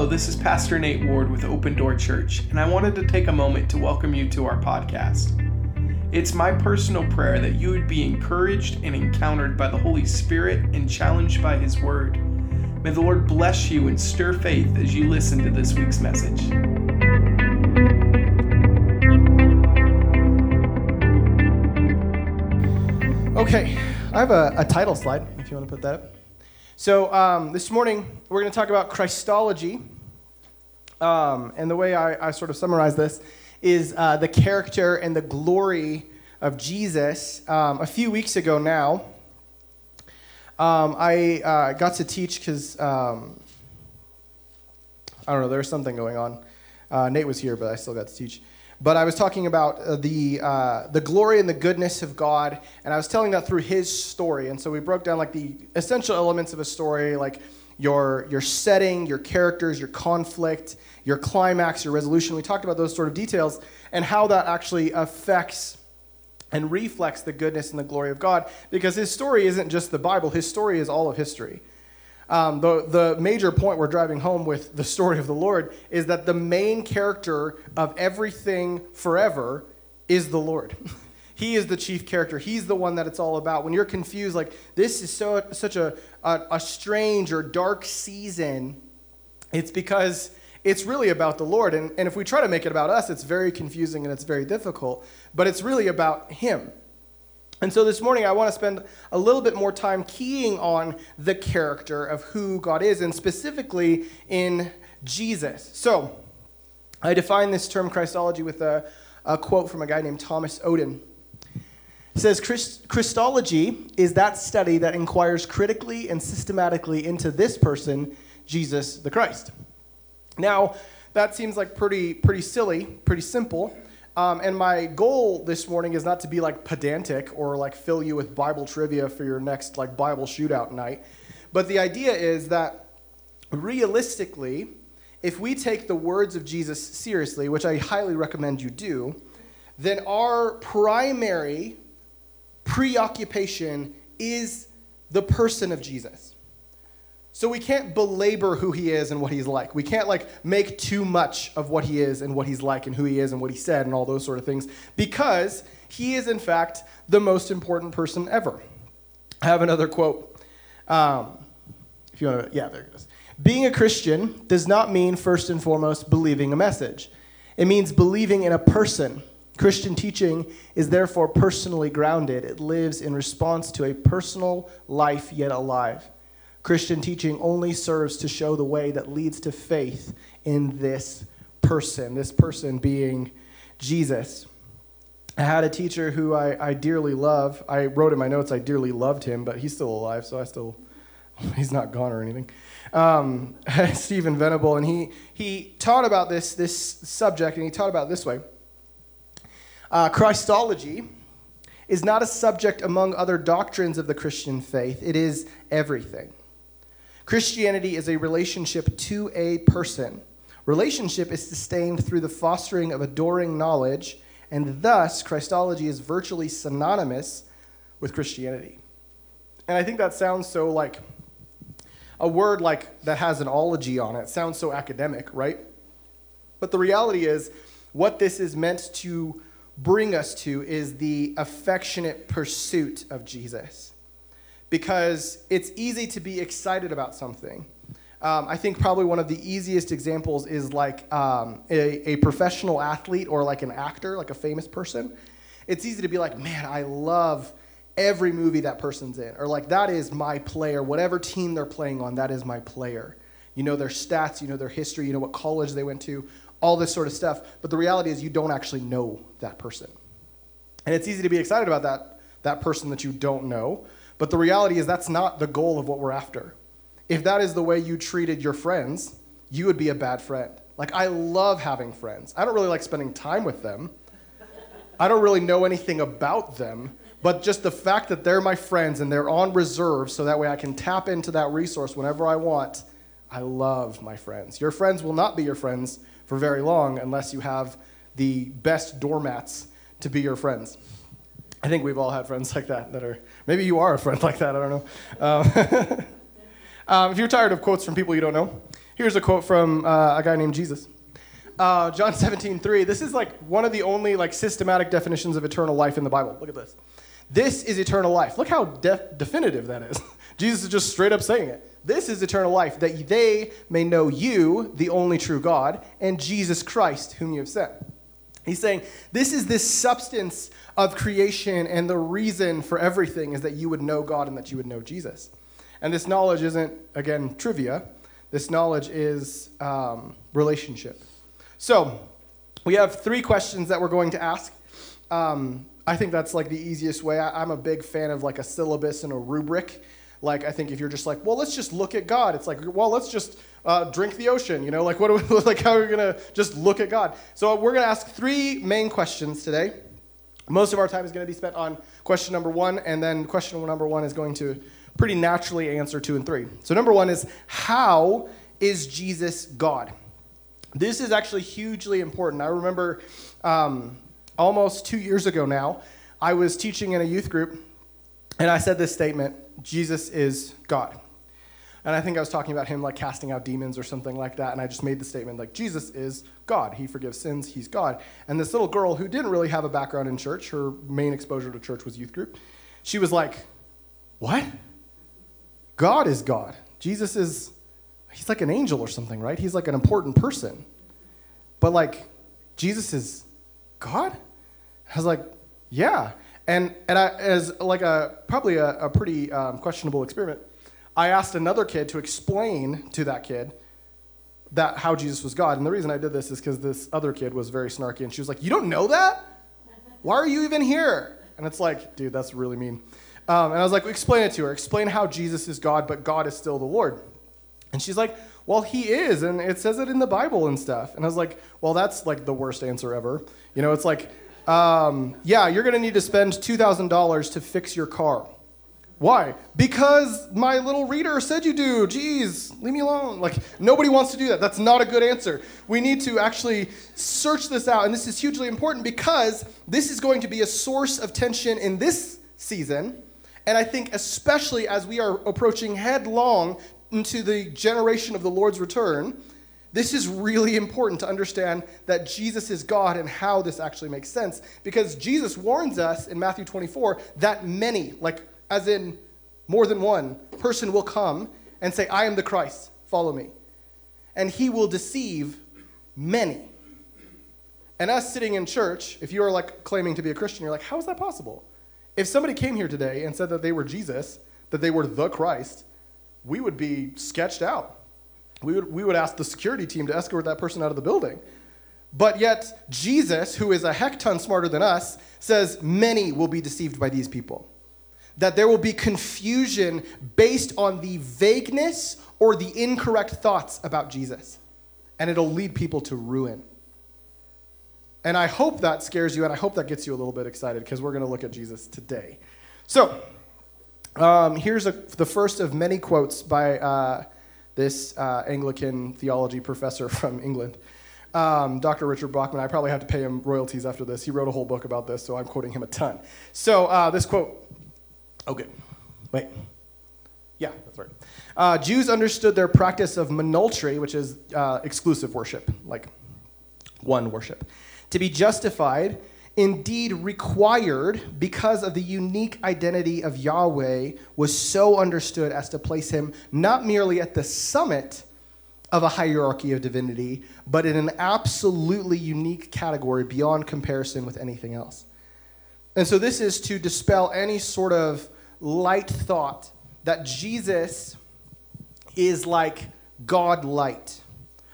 [0.00, 3.26] Hello, this is Pastor Nate Ward with Open Door Church, and I wanted to take
[3.26, 5.36] a moment to welcome you to our podcast.
[6.10, 10.60] It's my personal prayer that you would be encouraged and encountered by the Holy Spirit
[10.74, 12.16] and challenged by His Word.
[12.82, 16.50] May the Lord bless you and stir faith as you listen to this week's message.
[23.36, 23.76] Okay,
[24.14, 26.19] I have a, a title slide if you want to put that up.
[26.82, 29.82] So, um, this morning we're going to talk about Christology.
[30.98, 33.20] Um, and the way I, I, sort of summarize this
[33.60, 36.06] is uh, the character and the glory
[36.40, 37.46] of Jesus.
[37.46, 39.04] Um, a few weeks ago now,
[40.58, 43.38] um, I uh, got to teach because, um,
[45.28, 46.42] I don't know, there was something going on.
[46.90, 48.40] Uh, Nate was here, but I still got to teach.
[48.82, 52.58] But I was talking about uh, the, uh, the glory and the goodness of God,
[52.84, 54.48] and I was telling that through his story.
[54.48, 57.42] And so we broke down like the essential elements of a story, like
[57.76, 62.36] your, your setting, your characters, your conflict, your climax, your resolution.
[62.36, 63.60] We talked about those sort of details
[63.92, 65.76] and how that actually affects
[66.52, 68.50] and reflects the goodness and the glory of God.
[68.70, 71.60] Because his story isn't just the Bible, his story is all of history.
[72.30, 76.06] Um, the, the major point we're driving home with the story of the Lord is
[76.06, 79.64] that the main character of everything forever
[80.08, 80.76] is the Lord.
[81.34, 82.38] he is the chief character.
[82.38, 83.64] He's the one that it's all about.
[83.64, 88.80] When you're confused, like this is so such a, a, a strange or dark season,
[89.52, 90.30] it's because
[90.62, 91.74] it's really about the Lord.
[91.74, 94.24] And, and if we try to make it about us, it's very confusing and it's
[94.24, 95.04] very difficult.
[95.34, 96.70] But it's really about Him.
[97.62, 100.96] And so this morning, I want to spend a little bit more time keying on
[101.18, 104.70] the character of who God is, and specifically in
[105.04, 105.70] Jesus.
[105.74, 106.16] So,
[107.02, 108.88] I define this term Christology with a,
[109.26, 111.00] a quote from a guy named Thomas Oden.
[112.14, 118.16] It says Christ, Christology is that study that inquires critically and systematically into this person,
[118.46, 119.50] Jesus the Christ.
[120.38, 120.76] Now,
[121.12, 123.76] that seems like pretty, pretty silly, pretty simple.
[124.20, 128.02] Um, and my goal this morning is not to be like pedantic or like fill
[128.02, 131.04] you with Bible trivia for your next like Bible shootout night.
[131.54, 132.90] But the idea is that
[133.50, 134.68] realistically,
[135.22, 139.18] if we take the words of Jesus seriously, which I highly recommend you do,
[139.78, 141.78] then our primary
[142.64, 144.68] preoccupation is
[145.10, 146.34] the person of Jesus.
[147.40, 149.74] So we can't belabor who he is and what he's like.
[149.74, 152.94] We can't like make too much of what he is and what he's like and
[152.94, 156.16] who he is and what he said and all those sort of things because he
[156.16, 158.60] is in fact the most important person ever.
[159.40, 160.38] I have another quote.
[160.86, 161.38] Um,
[162.12, 163.08] if you want to, yeah, there it is.
[163.42, 167.10] Being a Christian does not mean first and foremost believing a message.
[167.56, 169.22] It means believing in a person.
[169.56, 172.44] Christian teaching is therefore personally grounded.
[172.44, 176.04] It lives in response to a personal life yet alive.
[176.62, 181.24] Christian teaching only serves to show the way that leads to faith in this
[181.62, 183.30] person, this person being
[183.78, 184.46] Jesus.
[185.38, 187.62] I had a teacher who I, I dearly love.
[187.68, 190.44] I wrote in my notes I dearly loved him, but he's still alive, so I
[190.44, 190.76] still,
[191.56, 192.50] he's not gone or anything.
[192.92, 193.54] Um,
[193.94, 198.26] Stephen Venable, and he, he taught about this, this subject, and he taught about this
[198.26, 198.40] way.
[199.90, 201.08] Uh, Christology
[201.88, 206.32] is not a subject among other doctrines of the Christian faith, it is everything.
[207.30, 210.20] Christianity is a relationship to a person.
[210.66, 214.18] Relationship is sustained through the fostering of adoring knowledge,
[214.50, 217.44] and thus Christology is virtually synonymous
[218.00, 218.80] with Christianity.
[219.68, 220.98] And I think that sounds so like
[222.18, 224.28] a word like that has an ology on it.
[224.28, 225.60] sounds so academic, right?
[226.58, 227.52] But the reality is,
[227.92, 229.40] what this is meant to
[229.78, 233.89] bring us to is the affectionate pursuit of Jesus
[234.70, 237.66] because it's easy to be excited about something.
[238.22, 242.80] Um, I think probably one of the easiest examples is like um, a, a professional
[242.80, 245.16] athlete or like an actor, like a famous person.
[245.66, 247.52] It's easy to be like, man, I love
[247.96, 250.82] every movie that person's in, or like that is my player.
[250.82, 253.16] Whatever team they're playing on, that is my player.
[253.54, 256.26] You know their stats, you know their history, you know what college they went to,
[256.60, 257.40] all this sort of stuff.
[257.62, 259.90] But the reality is, you don't actually know that person,
[260.86, 263.86] and it's easy to be excited about that that person that you don't know.
[264.20, 266.54] But the reality is, that's not the goal of what we're after.
[267.08, 269.16] If that is the way you treated your friends,
[269.50, 270.52] you would be a bad friend.
[270.76, 272.34] Like, I love having friends.
[272.36, 273.90] I don't really like spending time with them.
[274.98, 279.00] I don't really know anything about them, but just the fact that they're my friends
[279.00, 282.36] and they're on reserve so that way I can tap into that resource whenever I
[282.36, 282.82] want,
[283.30, 284.60] I love my friends.
[284.60, 287.78] Your friends will not be your friends for very long unless you have
[288.16, 289.68] the best doormats
[290.00, 290.76] to be your friends.
[291.62, 294.22] I think we've all had friends like that that are, maybe you are a friend
[294.22, 294.84] like that, I don't know.
[295.26, 296.04] Um,
[296.88, 298.62] um, if you're tired of quotes from people you don't know,
[299.00, 300.86] Here's a quote from uh, a guy named Jesus.
[301.58, 302.84] Uh, John 17, 3.
[302.84, 306.10] This is like one of the only like systematic definitions of eternal life in the
[306.10, 306.36] Bible.
[306.38, 306.76] Look at this.
[307.30, 308.36] This is eternal life.
[308.36, 309.98] Look how def- definitive that is.
[310.36, 311.66] Jesus is just straight up saying it.
[311.82, 316.62] This is eternal life, that they may know you, the only true God, and Jesus
[316.62, 317.72] Christ, whom you have sent.
[318.50, 318.82] He's saying,
[319.12, 323.80] This is this substance of creation, and the reason for everything is that you would
[323.80, 325.30] know God and that you would know Jesus.
[325.80, 327.84] And this knowledge isn't, again, trivia.
[328.32, 331.00] This knowledge is um, relationship.
[331.58, 332.00] So,
[332.64, 334.52] we have three questions that we're going to ask.
[335.12, 337.20] Um, I think that's like the easiest way.
[337.20, 339.80] I, I'm a big fan of like a syllabus and a rubric.
[340.22, 342.60] Like, I think if you're just like, well, let's just look at God, it's like,
[342.66, 344.62] well, let's just uh, drink the ocean.
[344.62, 347.16] You know, like, what we, like, how are we going to just look at God?
[347.34, 349.72] So, we're going to ask three main questions today.
[350.48, 353.24] Most of our time is going to be spent on question number one, and then
[353.24, 354.60] question number one is going to
[354.96, 356.46] pretty naturally answer two and three.
[356.64, 358.28] So, number one is how
[358.60, 359.92] is Jesus God?
[360.74, 362.42] This is actually hugely important.
[362.42, 363.00] I remember
[363.42, 363.96] um,
[364.38, 365.82] almost two years ago now,
[366.20, 367.58] I was teaching in a youth group,
[368.38, 370.98] and I said this statement Jesus is God.
[371.84, 374.36] And I think I was talking about him like casting out demons or something like
[374.36, 374.52] that.
[374.52, 376.74] And I just made the statement like, Jesus is God.
[376.74, 377.48] He forgives sins.
[377.48, 378.02] He's God.
[378.28, 381.50] And this little girl who didn't really have a background in church, her main exposure
[381.50, 382.36] to church was youth group,
[382.82, 383.34] she was like,
[384.18, 384.44] What?
[385.76, 386.54] God is God.
[386.78, 387.50] Jesus is,
[388.12, 389.38] he's like an angel or something, right?
[389.38, 390.64] He's like an important person.
[391.60, 392.06] But like,
[392.56, 393.24] Jesus is
[393.78, 394.14] God?
[394.92, 395.24] I was like,
[395.70, 396.12] Yeah.
[396.50, 400.40] And, and I, as like a probably a, a pretty um, questionable experiment,
[400.96, 403.52] I asked another kid to explain to that kid
[404.50, 405.58] that how Jesus was God.
[405.58, 408.12] And the reason I did this is because this other kid was very snarky, and
[408.12, 409.24] she was like, "You don't know that?
[410.02, 412.82] Why are you even here?" And it's like, dude, that's really mean.
[413.28, 414.52] Um, and I was like, explain it to her.
[414.52, 417.00] Explain how Jesus is God, but God is still the Lord.
[417.72, 420.96] And she's like, well, he is, and it says it in the Bible and stuff.
[420.96, 423.22] And I was like, well, that's like the worst answer ever.
[423.54, 424.10] You know, it's like,
[424.46, 428.28] um, yeah, you're going to need to spend $2,000 to fix your car.
[429.00, 429.34] Why?
[429.56, 431.86] Because my little reader said you do.
[431.86, 433.18] Jeez, leave me alone.
[433.18, 434.42] Like, nobody wants to do that.
[434.42, 435.40] That's not a good answer.
[435.68, 437.86] We need to actually search this out.
[437.86, 441.56] And this is hugely important because this is going to be a source of tension
[441.56, 443.02] in this season.
[443.46, 446.60] And I think, especially as we are approaching headlong
[446.90, 449.22] into the generation of the Lord's return,
[449.72, 454.08] this is really important to understand that Jesus is God and how this actually makes
[454.08, 454.42] sense.
[454.64, 458.98] Because Jesus warns us in Matthew 24 that many, like as in
[459.46, 461.28] more than one, person will come
[461.60, 463.28] and say, I am the Christ, follow me.
[464.16, 465.38] And he will deceive
[465.96, 466.40] many.
[467.78, 470.50] And us sitting in church, if you are like claiming to be a Christian, you're
[470.50, 471.44] like, how is that possible?
[471.96, 474.18] If somebody came here today and said that they were Jesus,
[474.50, 475.64] that they were the Christ,
[476.24, 477.79] we would be sketched out.
[478.42, 480.82] We would, we would ask the security team to escort that person out of the
[480.82, 481.20] building.
[481.92, 486.40] But yet, Jesus, who is a heck ton smarter than us, says many will be
[486.40, 487.48] deceived by these people.
[488.18, 489.82] That there will be confusion
[490.16, 494.38] based on the vagueness or the incorrect thoughts about Jesus.
[494.98, 496.44] And it'll lead people to ruin.
[498.04, 500.26] And I hope that scares you, and I hope that gets you a little bit
[500.26, 502.18] excited because we're going to look at Jesus today.
[502.66, 502.98] So,
[503.96, 507.04] um, here's a, the first of many quotes by uh,
[507.54, 510.58] this uh, Anglican theology professor from England.
[511.12, 511.86] Um, Dr.
[511.86, 514.04] Richard Bauckham, I probably have to pay him royalties after this.
[514.04, 515.98] He wrote a whole book about this, so I'm quoting him a ton.
[516.32, 517.44] So, uh, this quote.
[518.26, 518.50] oh, good.
[519.10, 519.26] wait.
[520.38, 520.88] Yeah, that's right.
[521.36, 525.88] Uh, Jews understood their practice of monolatry, which is uh, exclusive worship, like
[526.80, 527.44] one worship,
[527.90, 528.98] to be justified,
[529.36, 535.90] indeed required, because of the unique identity of Yahweh, was so understood as to place
[535.90, 538.02] him not merely at the summit
[538.72, 544.54] of a hierarchy of divinity, but in an absolutely unique category beyond comparison with anything
[544.54, 544.84] else.
[545.76, 548.08] And so, this is to dispel any sort of
[548.40, 549.50] light thought
[549.84, 550.96] that Jesus
[551.96, 552.68] is like
[553.06, 554.00] God light,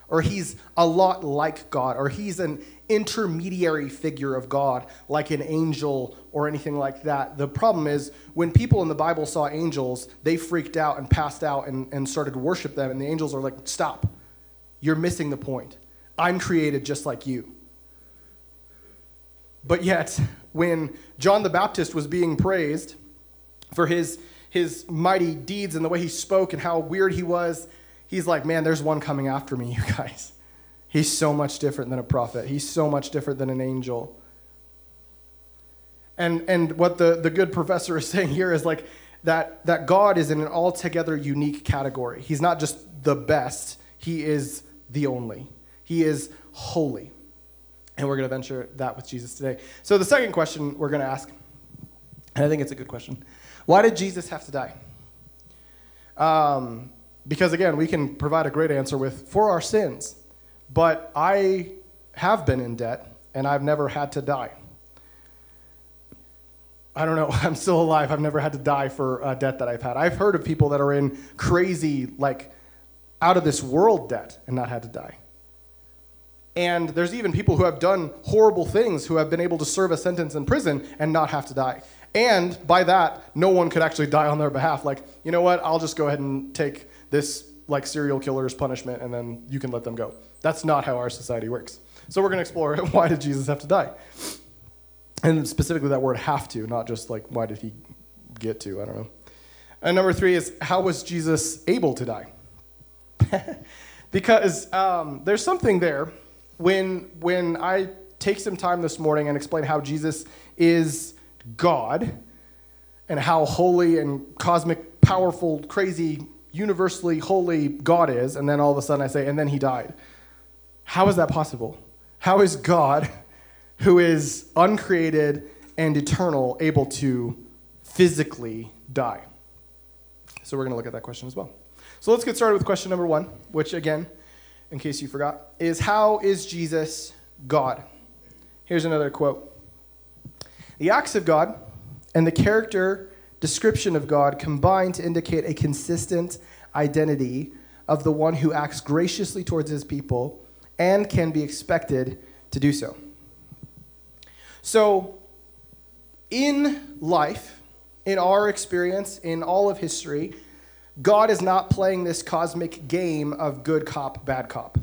[0.08, 5.42] or he's a lot like God, or he's an intermediary figure of God, like an
[5.42, 7.36] angel or anything like that.
[7.36, 11.42] The problem is when people in the Bible saw angels, they freaked out and passed
[11.42, 14.06] out and, and started to worship them, and the angels are like, Stop,
[14.80, 15.76] you're missing the point.
[16.18, 17.52] I'm created just like you.
[19.64, 20.18] But yet,
[20.52, 22.94] when John the Baptist was being praised
[23.74, 27.66] for his, his mighty deeds and the way he spoke and how weird he was,
[28.06, 30.32] he's like, Man, there's one coming after me, you guys.
[30.96, 32.48] He's so much different than a prophet.
[32.48, 34.18] He's so much different than an angel.
[36.16, 38.88] And, and what the, the good professor is saying here is like
[39.22, 42.22] that, that God is in an altogether unique category.
[42.22, 45.46] He's not just the best, He is the only.
[45.84, 47.10] He is holy.
[47.98, 49.60] And we're going to venture that with Jesus today.
[49.82, 51.30] So, the second question we're going to ask,
[52.34, 53.22] and I think it's a good question
[53.66, 54.72] why did Jesus have to die?
[56.16, 56.88] Um,
[57.28, 60.16] because, again, we can provide a great answer with for our sins.
[60.72, 61.70] But I
[62.12, 64.52] have been in debt, and I've never had to die.
[66.94, 67.28] I don't know.
[67.30, 68.10] I'm still alive.
[68.10, 69.96] I've never had to die for a debt that I've had.
[69.96, 72.52] I've heard of people that are in crazy, like,
[73.20, 75.16] out of this world debt and not had to die.
[76.56, 79.90] And there's even people who have done horrible things who have been able to serve
[79.90, 81.82] a sentence in prison and not have to die.
[82.14, 84.82] And by that, no one could actually die on their behalf.
[84.82, 85.60] Like, you know what?
[85.62, 89.70] I'll just go ahead and take this like serial killer's punishment and then you can
[89.70, 90.14] let them go.
[90.46, 91.80] That's not how our society works.
[92.08, 93.90] So we're going to explore why did Jesus have to die?
[95.24, 97.72] And specifically that word have to, not just like why did he
[98.38, 99.08] get to, I don't know.
[99.82, 102.32] And number 3 is how was Jesus able to die?
[104.12, 106.12] because um, there's something there
[106.58, 107.88] when when I
[108.20, 110.26] take some time this morning and explain how Jesus
[110.56, 111.14] is
[111.56, 112.16] God
[113.08, 118.78] and how holy and cosmic, powerful, crazy, universally holy God is, and then all of
[118.78, 119.92] a sudden I say, and then he died.
[120.86, 121.76] How is that possible?
[122.20, 123.10] How is God,
[123.78, 127.36] who is uncreated and eternal, able to
[127.82, 129.22] physically die?
[130.42, 131.50] So we're going to look at that question as well.
[132.00, 134.06] So let's get started with question number one, which again,
[134.70, 137.12] in case you forgot, is how is Jesus
[137.48, 137.82] God?
[138.64, 139.52] Here's another quote
[140.78, 141.58] The acts of God
[142.14, 146.38] and the character description of God combine to indicate a consistent
[146.76, 147.52] identity
[147.88, 150.45] of the one who acts graciously towards his people
[150.78, 152.18] and can be expected
[152.50, 152.96] to do so.
[154.62, 155.18] So,
[156.30, 157.60] in life,
[158.04, 160.34] in our experience, in all of history,
[161.02, 164.78] God is not playing this cosmic game of good cop, bad cop.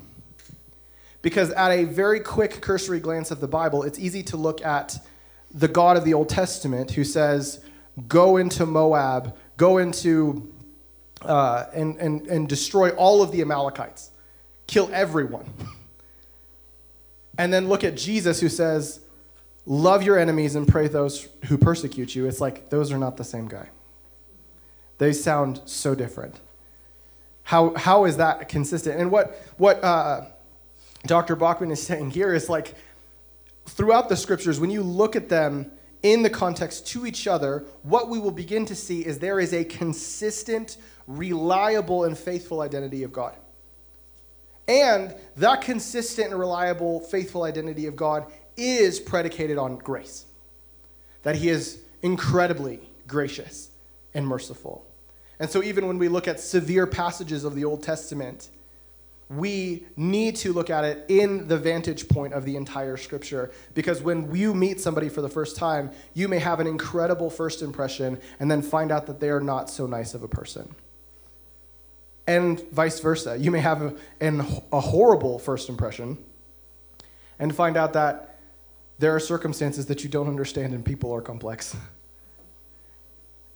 [1.21, 4.99] Because at a very quick cursory glance of the Bible, it's easy to look at
[5.53, 7.63] the God of the Old Testament who says,
[8.07, 10.51] Go into Moab, go into
[11.21, 14.11] uh, and, and, and destroy all of the Amalekites,
[14.67, 15.45] kill everyone.
[17.37, 18.99] and then look at Jesus who says,
[19.65, 22.27] Love your enemies and pray those who persecute you.
[22.27, 23.69] It's like, those are not the same guy.
[24.97, 26.35] They sound so different.
[27.43, 28.99] How, how is that consistent?
[28.99, 30.25] And what, what uh,
[31.05, 31.35] Dr.
[31.35, 32.75] Bauckham is saying here is like
[33.65, 35.71] throughout the scriptures, when you look at them
[36.01, 39.53] in the context to each other, what we will begin to see is there is
[39.53, 43.35] a consistent, reliable, and faithful identity of God.
[44.67, 50.25] And that consistent and reliable, faithful identity of God is predicated on grace.
[51.23, 53.69] That He is incredibly gracious
[54.13, 54.85] and merciful.
[55.39, 58.49] And so, even when we look at severe passages of the Old Testament,
[59.29, 63.51] we need to look at it in the vantage point of the entire scripture.
[63.73, 67.61] Because when you meet somebody for the first time, you may have an incredible first
[67.61, 70.75] impression and then find out that they are not so nice of a person.
[72.25, 73.37] And vice versa.
[73.37, 76.17] You may have a, an, a horrible first impression
[77.39, 78.39] and find out that
[78.99, 81.75] there are circumstances that you don't understand and people are complex.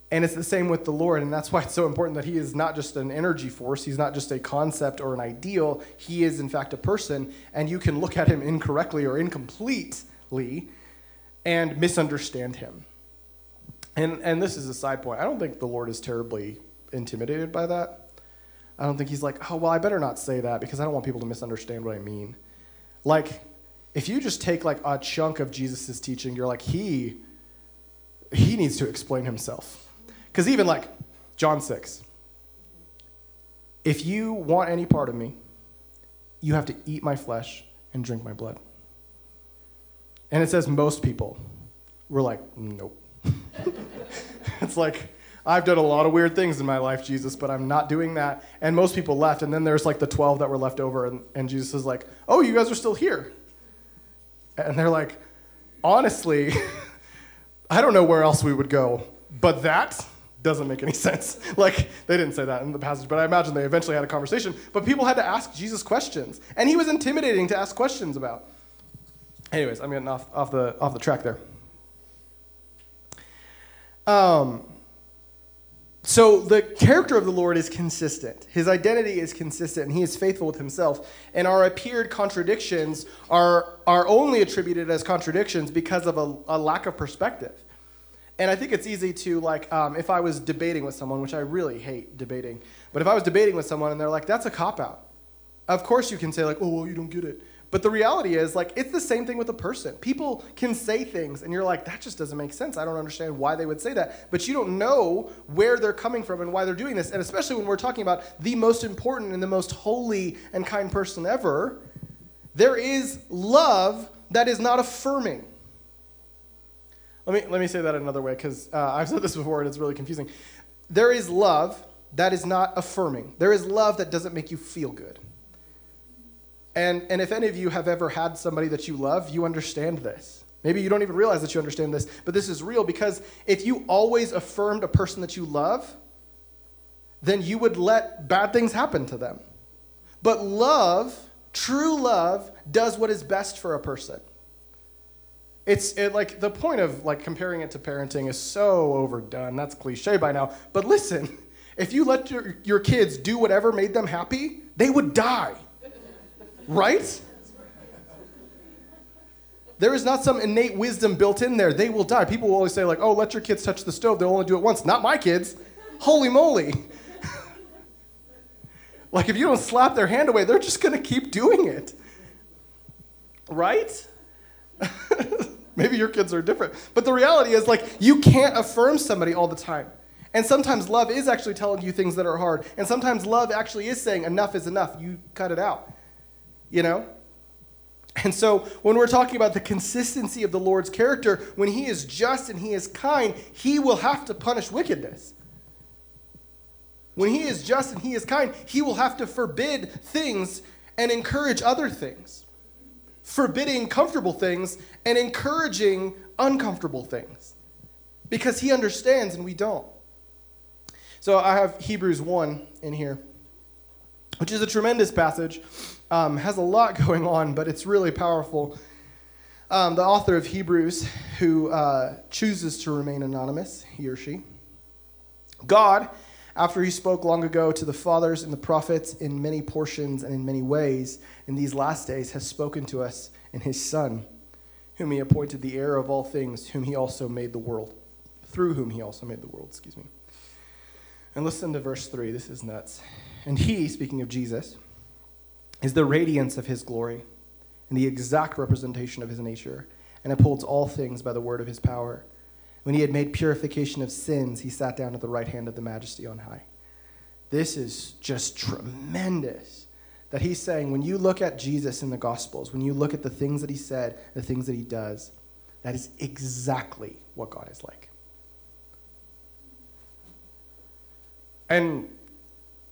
[0.10, 2.38] And it's the same with the Lord, and that's why it's so important that He
[2.38, 6.24] is not just an energy force, He's not just a concept or an ideal, He
[6.24, 10.70] is, in fact, a person, and you can look at Him incorrectly or incompletely
[11.44, 12.86] and misunderstand Him.
[13.98, 15.20] And, and this is a side point.
[15.20, 16.58] I don't think the Lord is terribly
[16.94, 18.07] intimidated by that.
[18.80, 20.94] I don't think He's like, oh, well, I better not say that because I don't
[20.94, 22.36] want people to misunderstand what I mean.
[23.04, 23.42] Like,
[23.94, 27.18] if you just take like a chunk of Jesus' teaching, you're like, He.
[28.34, 29.88] He needs to explain himself
[30.38, 30.90] because even like
[31.38, 32.04] John 6,
[33.86, 35.34] if you want any part of me,
[36.42, 38.60] you have to eat my flesh and drink my blood.
[40.30, 41.38] And it says most people
[42.10, 42.96] were like, nope.
[44.62, 45.10] it's like,
[45.48, 48.16] I've done a lot of weird things in my life, Jesus, but I'm not doing
[48.16, 48.44] that.
[48.60, 49.42] And most people left.
[49.42, 51.08] And then there's like the 12 that were left over.
[51.08, 53.32] And, and Jesus is like, oh, you guys are still here.
[54.58, 55.16] And they're like,
[55.84, 56.54] honestly,
[57.70, 59.04] I don't know where else we would go.
[59.39, 60.06] But that,
[60.44, 61.39] doesn't make any sense.
[61.58, 64.08] Like, they didn't say that in the passage, but I imagine they eventually had a
[64.08, 64.54] conversation.
[64.74, 68.46] But people had to ask Jesus questions, and he was intimidating to ask questions about.
[69.51, 71.38] Anyways, I'm getting off, off, the, off the track there.
[74.06, 74.66] Um,
[76.08, 78.48] so the character of the Lord is consistent.
[78.50, 81.14] His identity is consistent, and he is faithful with himself.
[81.34, 86.86] And our appeared contradictions are, are only attributed as contradictions because of a, a lack
[86.86, 87.62] of perspective.
[88.40, 91.34] And I think it's easy to, like, um, if I was debating with someone, which
[91.34, 92.62] I really hate debating,
[92.94, 95.08] but if I was debating with someone and they're like, that's a cop out,
[95.68, 98.36] of course you can say like, "Oh, well, you don't get it." But the reality
[98.36, 99.96] is, like, it's the same thing with a person.
[99.96, 102.78] People can say things, and you're like, that just doesn't make sense.
[102.78, 104.32] I don't understand why they would say that.
[104.32, 107.12] But you don't know where they're coming from and why they're doing this.
[107.12, 110.90] And especially when we're talking about the most important and the most holy and kind
[110.90, 111.82] person ever,
[112.56, 115.44] there is love that is not affirming.
[117.26, 119.68] Let me, let me say that another way, because uh, I've said this before and
[119.68, 120.30] it's really confusing.
[120.90, 124.90] There is love that is not affirming, there is love that doesn't make you feel
[124.90, 125.20] good.
[126.78, 129.98] And, and if any of you have ever had somebody that you love, you understand
[129.98, 130.46] this.
[130.64, 133.66] Maybe you don't even realize that you understand this, but this is real because if
[133.66, 135.92] you always affirmed a person that you love,
[137.24, 139.40] then you would let bad things happen to them.
[140.22, 141.18] But love,
[141.52, 144.22] true love, does what is best for a person.
[145.66, 149.56] It's it, like the point of like comparing it to parenting is so overdone.
[149.56, 150.52] That's cliche by now.
[150.74, 151.40] But listen,
[151.76, 155.56] if you let your, your kids do whatever made them happy, they would die.
[156.68, 157.22] Right?
[159.80, 161.72] There is not some innate wisdom built in there.
[161.72, 162.26] They will die.
[162.26, 164.20] People will always say, like, oh, let your kids touch the stove.
[164.20, 164.86] They'll only do it once.
[164.86, 165.56] Not my kids.
[166.00, 166.74] Holy moly.
[169.12, 171.94] like, if you don't slap their hand away, they're just going to keep doing it.
[173.50, 174.08] Right?
[175.76, 176.74] Maybe your kids are different.
[176.96, 179.92] But the reality is, like, you can't affirm somebody all the time.
[180.34, 182.66] And sometimes love is actually telling you things that are hard.
[182.78, 184.98] And sometimes love actually is saying, enough is enough.
[185.00, 185.94] You cut it out
[186.70, 187.08] you know?
[188.24, 192.04] And so, when we're talking about the consistency of the Lord's character, when He is
[192.06, 195.34] just and He is kind, He will have to punish wickedness.
[197.14, 200.64] When He is just and He is kind, He will have to forbid things
[200.98, 202.48] and encourage other things,
[203.22, 207.54] forbidding comfortable things and encouraging uncomfortable things,
[208.30, 209.86] because He understands and we don't.
[211.20, 213.20] So, I have Hebrews 1 in here,
[214.40, 215.62] which is a tremendous passage.
[216.10, 218.78] Um, has a lot going on, but it's really powerful.
[219.70, 224.43] Um, the author of Hebrews, who uh, chooses to remain anonymous, he or she.
[225.65, 226.10] God,
[226.56, 230.34] after he spoke long ago to the fathers and the prophets in many portions and
[230.34, 234.26] in many ways, in these last days has spoken to us in his Son,
[234.96, 237.93] whom he appointed the heir of all things, whom he also made the world,
[238.43, 240.06] through whom he also made the world, excuse me.
[241.36, 242.32] And listen to verse 3.
[242.32, 243.02] This is nuts.
[243.46, 244.76] And he, speaking of Jesus,
[245.82, 247.24] is the radiance of his glory
[247.90, 249.88] and the exact representation of his nature,
[250.24, 252.26] and upholds all things by the word of his power.
[252.84, 255.76] When he had made purification of sins, he sat down at the right hand of
[255.76, 256.63] the majesty on high.
[257.50, 259.88] This is just tremendous
[260.32, 263.24] that he's saying when you look at Jesus in the Gospels, when you look at
[263.24, 265.32] the things that he said, the things that he does,
[265.84, 268.10] that is exactly what God is like.
[271.70, 272.10] And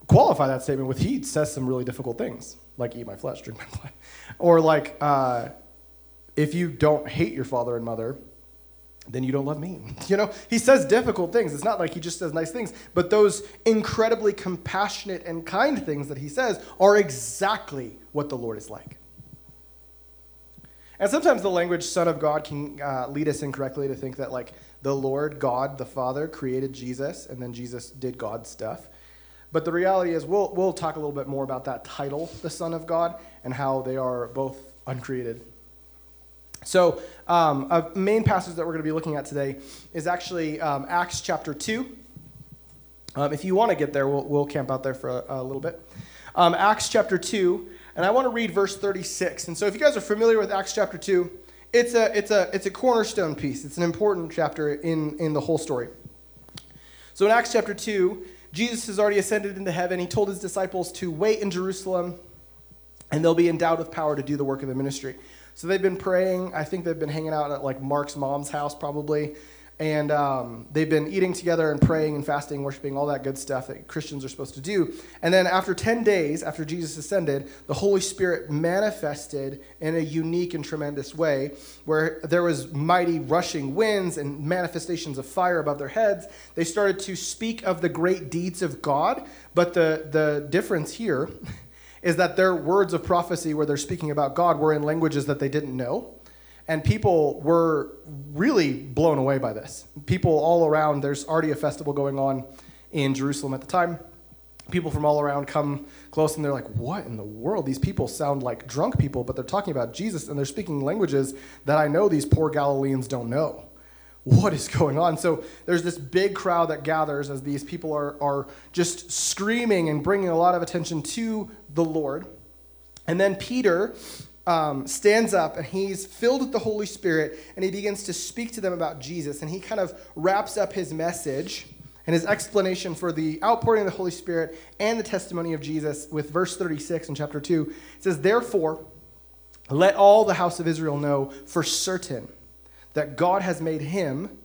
[0.07, 3.59] qualify that statement with he says some really difficult things like eat my flesh, drink
[3.59, 3.93] my blood.
[4.39, 5.49] Or like, uh,
[6.35, 8.17] if you don't hate your father and mother,
[9.07, 9.79] then you don't love me.
[10.07, 11.53] You know, he says difficult things.
[11.53, 16.09] It's not like he just says nice things, but those incredibly compassionate and kind things
[16.09, 18.97] that he says are exactly what the Lord is like.
[20.99, 24.31] And sometimes the language Son of God can uh, lead us incorrectly to think that,
[24.31, 28.87] like, the Lord, God, the Father, created Jesus, and then Jesus did God stuff.
[29.55, 32.49] But the reality is, we'll, we'll talk a little bit more about that title, the
[32.49, 33.15] Son of God,
[33.45, 35.45] and how they are both uncreated.
[36.65, 39.55] So, um, a main passage that we're going to be looking at today
[39.93, 41.87] is actually um, Acts chapter 2.
[43.15, 45.41] Um, if you want to get there, we'll, we'll camp out there for a, a
[45.41, 45.81] little bit.
[46.35, 47.65] Um, Acts chapter 2,
[47.95, 49.47] and I want to read verse 36.
[49.47, 51.31] And so, if you guys are familiar with Acts chapter 2,
[51.71, 53.63] it's a, it's a, it's a cornerstone piece.
[53.63, 55.87] It's an important chapter in, in the whole story.
[57.13, 59.99] So, in Acts chapter 2, Jesus has already ascended into heaven.
[59.99, 62.15] He told his disciples to wait in Jerusalem
[63.11, 65.17] and they'll be endowed with power to do the work of the ministry.
[65.55, 66.53] So they've been praying.
[66.53, 69.35] I think they've been hanging out at like Mark's mom's house probably
[69.77, 73.67] and um, they've been eating together and praying and fasting, worshiping, all that good stuff
[73.67, 74.93] that Christians are supposed to do.
[75.21, 80.53] And then after 10 days, after Jesus ascended, the Holy Spirit manifested in a unique
[80.53, 81.51] and tremendous way
[81.83, 86.25] where there was mighty rushing winds and manifestations of fire above their heads.
[86.55, 91.29] They started to speak of the great deeds of God, but the, the difference here
[92.01, 95.39] is that their words of prophecy where they're speaking about God were in languages that
[95.39, 96.14] they didn't know.
[96.67, 97.91] And people were
[98.33, 99.85] really blown away by this.
[100.05, 102.43] People all around, there's already a festival going on
[102.91, 103.99] in Jerusalem at the time.
[104.71, 107.67] People from all around come close and they're like, What in the world?
[107.67, 111.35] These people sound like drunk people, but they're talking about Jesus and they're speaking languages
[111.65, 113.65] that I know these poor Galileans don't know.
[114.23, 115.19] What is going on?
[115.19, 120.03] So there's this big crowd that gathers as these people are, are just screaming and
[120.03, 122.25] bringing a lot of attention to the Lord.
[123.05, 123.93] And then Peter
[124.47, 128.51] um, stands up and he's filled with the Holy Spirit and he begins to speak
[128.53, 129.41] to them about Jesus.
[129.41, 131.65] And he kind of wraps up his message
[132.07, 136.07] and his explanation for the outpouring of the Holy Spirit and the testimony of Jesus
[136.11, 137.73] with verse 36 in chapter 2.
[137.97, 138.85] It says, Therefore,
[139.69, 142.27] let all the house of Israel know for certain
[142.93, 144.37] that God has made him